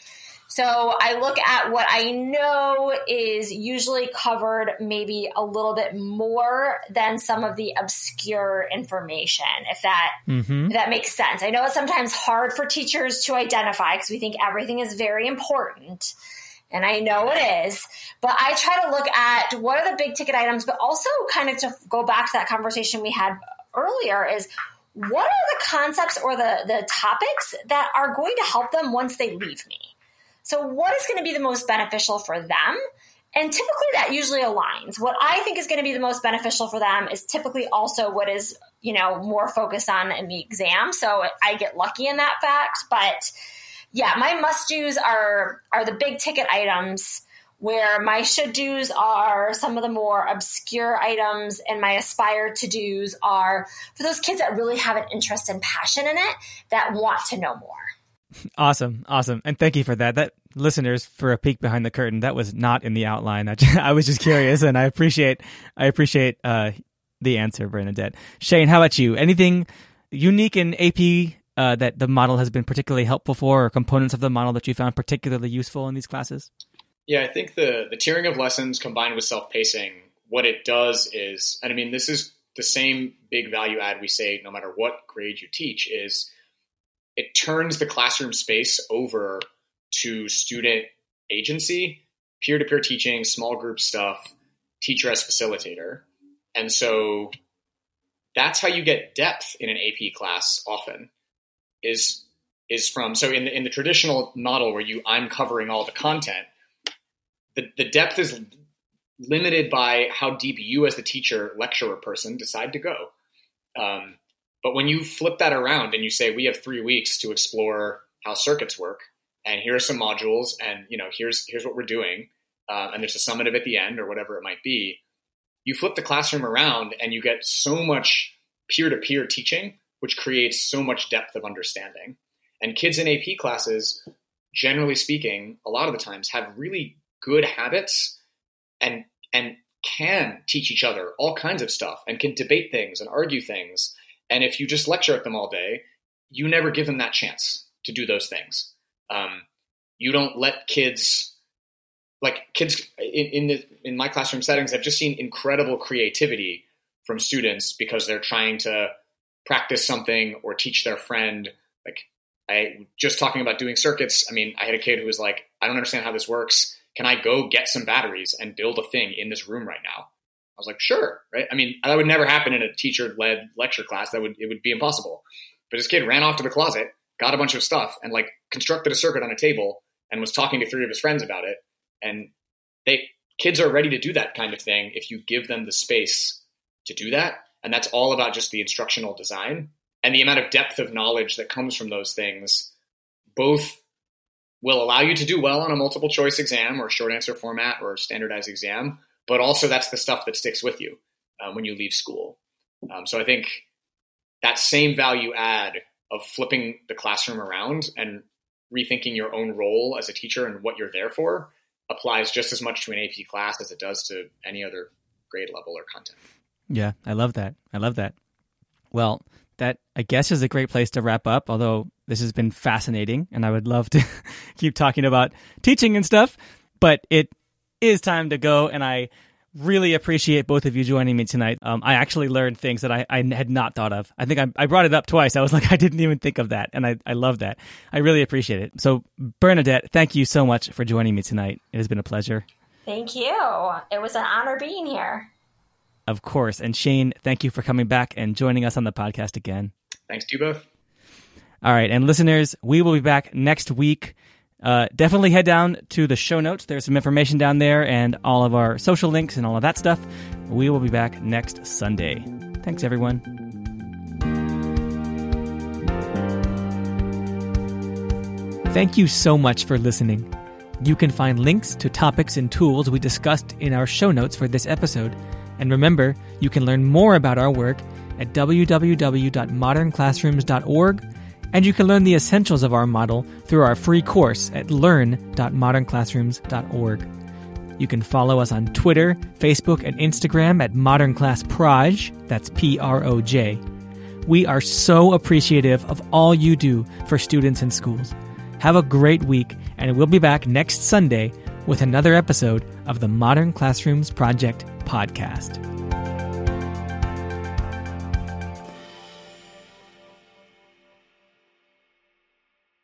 [0.52, 6.82] So I look at what I know is usually covered maybe a little bit more
[6.90, 10.66] than some of the obscure information, if that mm-hmm.
[10.66, 11.42] if that makes sense.
[11.42, 15.26] I know it's sometimes hard for teachers to identify because we think everything is very
[15.26, 16.16] important.
[16.70, 17.88] And I know it is,
[18.20, 21.50] but I try to look at what are the big ticket items, but also kind
[21.50, 23.38] of to go back to that conversation we had
[23.74, 24.50] earlier is
[24.96, 29.16] what are the concepts or the, the topics that are going to help them once
[29.16, 29.78] they leave me?
[30.44, 32.78] So, what is going to be the most beneficial for them?
[33.34, 35.00] And typically that usually aligns.
[35.00, 38.12] What I think is going to be the most beneficial for them is typically also
[38.12, 40.92] what is, you know, more focused on in the exam.
[40.92, 42.86] So I get lucky in that fact.
[42.90, 43.32] But
[43.94, 47.22] yeah, my must do's are are the big ticket items
[47.60, 52.68] where my should do's are some of the more obscure items and my aspire to
[52.68, 56.36] do's are for those kids that really have an interest and passion in it
[56.70, 57.78] that want to know more.
[58.58, 60.16] Awesome, awesome, and thank you for that.
[60.16, 62.22] That listeners for a peek behind the curtain.
[62.22, 63.48] That was not in the outline.
[63.48, 65.42] I, just, I was just curious, and I appreciate
[65.76, 66.72] I appreciate uh,
[67.20, 68.16] the answer, Bernadette.
[68.40, 69.16] Shane, how about you?
[69.16, 69.68] Anything
[70.12, 74.20] unique in AP uh, that the model has been particularly helpful for, or components of
[74.20, 76.52] the model that you found particularly useful in these classes?
[77.08, 79.94] Yeah, I think the the tiering of lessons combined with self pacing,
[80.30, 84.08] what it does is, and I mean, this is the same big value add we
[84.08, 86.30] say no matter what grade you teach is
[87.16, 89.42] it turns the classroom space over
[89.92, 90.86] to student
[91.30, 92.08] agency,
[92.42, 94.34] peer to peer teaching, small group stuff,
[94.82, 96.02] teacher as facilitator.
[96.56, 97.32] And so
[98.36, 101.10] that's how you get depth in an AP class often
[101.84, 102.24] is
[102.70, 105.92] is from so in the in the traditional model where you I'm covering all the
[105.92, 106.48] content,
[107.56, 108.40] the, the depth is
[109.20, 112.96] limited by how deep you as the teacher, lecturer person decide to go.
[113.78, 114.16] Um,
[114.64, 118.02] but when you flip that around and you say, we have three weeks to explore
[118.24, 119.00] how circuits work,
[119.46, 122.30] and here are some modules, and you know, here's here's what we're doing,
[122.70, 125.00] uh, and there's a summative at the end or whatever it might be.
[125.64, 128.36] You flip the classroom around, and you get so much
[128.70, 132.18] peer-to-peer teaching, which creates so much depth of understanding.
[132.62, 134.08] And kids in AP classes,
[134.54, 138.20] generally speaking, a lot of the times have really good habits
[138.80, 143.10] and and can teach each other all kinds of stuff and can debate things and
[143.10, 143.96] argue things
[144.32, 145.84] and if you just lecture at them all day,
[146.32, 148.74] you never give them that chance to do those things.
[149.10, 149.44] Um,
[150.00, 151.36] you don't let kids
[152.22, 154.74] like kids in, in the in my classroom settings.
[154.74, 156.66] I've just seen incredible creativity
[157.04, 158.90] from students because they're trying to
[159.46, 161.50] practice something or teach their friend.
[161.86, 162.04] Like
[162.50, 164.26] I just talking about doing circuits.
[164.30, 166.78] I mean, I had a kid who was like, "I don't understand how this works.
[166.96, 170.11] Can I go get some batteries and build a thing in this room right now?"
[170.62, 171.48] I was like, "Sure." Right?
[171.52, 174.12] I mean, that would never happen in a teacher-led lecture class.
[174.12, 175.24] That would it would be impossible.
[175.70, 176.88] But this kid ran off to the closet,
[177.20, 180.32] got a bunch of stuff, and like constructed a circuit on a table and was
[180.32, 181.58] talking to three of his friends about it.
[182.02, 182.30] And
[182.86, 183.10] they
[183.40, 186.42] kids are ready to do that kind of thing if you give them the space
[186.86, 187.36] to do that.
[187.64, 189.70] And that's all about just the instructional design
[190.04, 192.72] and the amount of depth of knowledge that comes from those things.
[193.36, 193.80] Both
[194.62, 197.78] will allow you to do well on a multiple choice exam or short answer format
[197.82, 200.98] or standardized exam, but also that's the stuff that sticks with you
[201.44, 202.38] um, when you leave school.
[202.94, 203.48] Um, so I think
[204.42, 208.24] that same value add of flipping the classroom around and
[208.76, 211.50] rethinking your own role as a teacher and what you're there for
[211.90, 214.90] applies just as much to an AP class as it does to any other
[215.30, 216.18] grade level or content.
[216.70, 217.56] Yeah, I love that.
[217.74, 218.14] I love that.
[218.92, 219.22] Well,
[219.58, 223.28] that I guess is a great place to wrap up, although this has been fascinating
[223.32, 224.04] and I would love to
[224.58, 226.38] keep talking about teaching and stuff,
[226.80, 227.30] but it
[227.82, 229.10] is time to go and I
[229.56, 231.60] really appreciate both of you joining me tonight.
[231.62, 234.12] Um, I actually learned things that I, I had not thought of.
[234.18, 235.36] I think I, I, brought it up twice.
[235.36, 236.70] I was like, I didn't even think of that.
[236.74, 237.58] And I, I love that.
[237.92, 238.80] I really appreciate it.
[238.80, 239.04] So,
[239.40, 241.62] Bernadette, thank you so much for joining me tonight.
[241.74, 242.46] It has been a pleasure.
[242.86, 243.72] Thank you.
[243.92, 245.30] It was an honor being here.
[246.08, 246.60] Of course.
[246.60, 249.72] And Shane, thank you for coming back and joining us on the podcast again.
[250.08, 250.66] Thanks to you both.
[251.64, 251.92] All right.
[251.92, 254.16] And listeners, we will be back next week
[254.62, 256.66] uh, definitely head down to the show notes.
[256.66, 259.78] There's some information down there and all of our social links and all of that
[259.78, 260.00] stuff.
[260.50, 262.24] We will be back next Sunday.
[262.64, 263.22] Thanks, everyone.
[268.74, 270.34] Thank you so much for listening.
[270.84, 274.48] You can find links to topics and tools we discussed in our show notes for
[274.48, 275.16] this episode.
[275.60, 277.78] And remember, you can learn more about our work
[278.20, 281.16] at www.modernclassrooms.org
[281.54, 287.08] and you can learn the essentials of our model through our free course at learn.modernclassrooms.org.
[287.80, 292.12] You can follow us on Twitter, Facebook, and Instagram at Modern Class Proj.
[292.28, 293.58] That's P R O J.
[294.28, 298.14] We are so appreciative of all you do for students and schools.
[298.60, 301.34] Have a great week, and we'll be back next Sunday
[301.66, 305.58] with another episode of the Modern Classrooms Project podcast.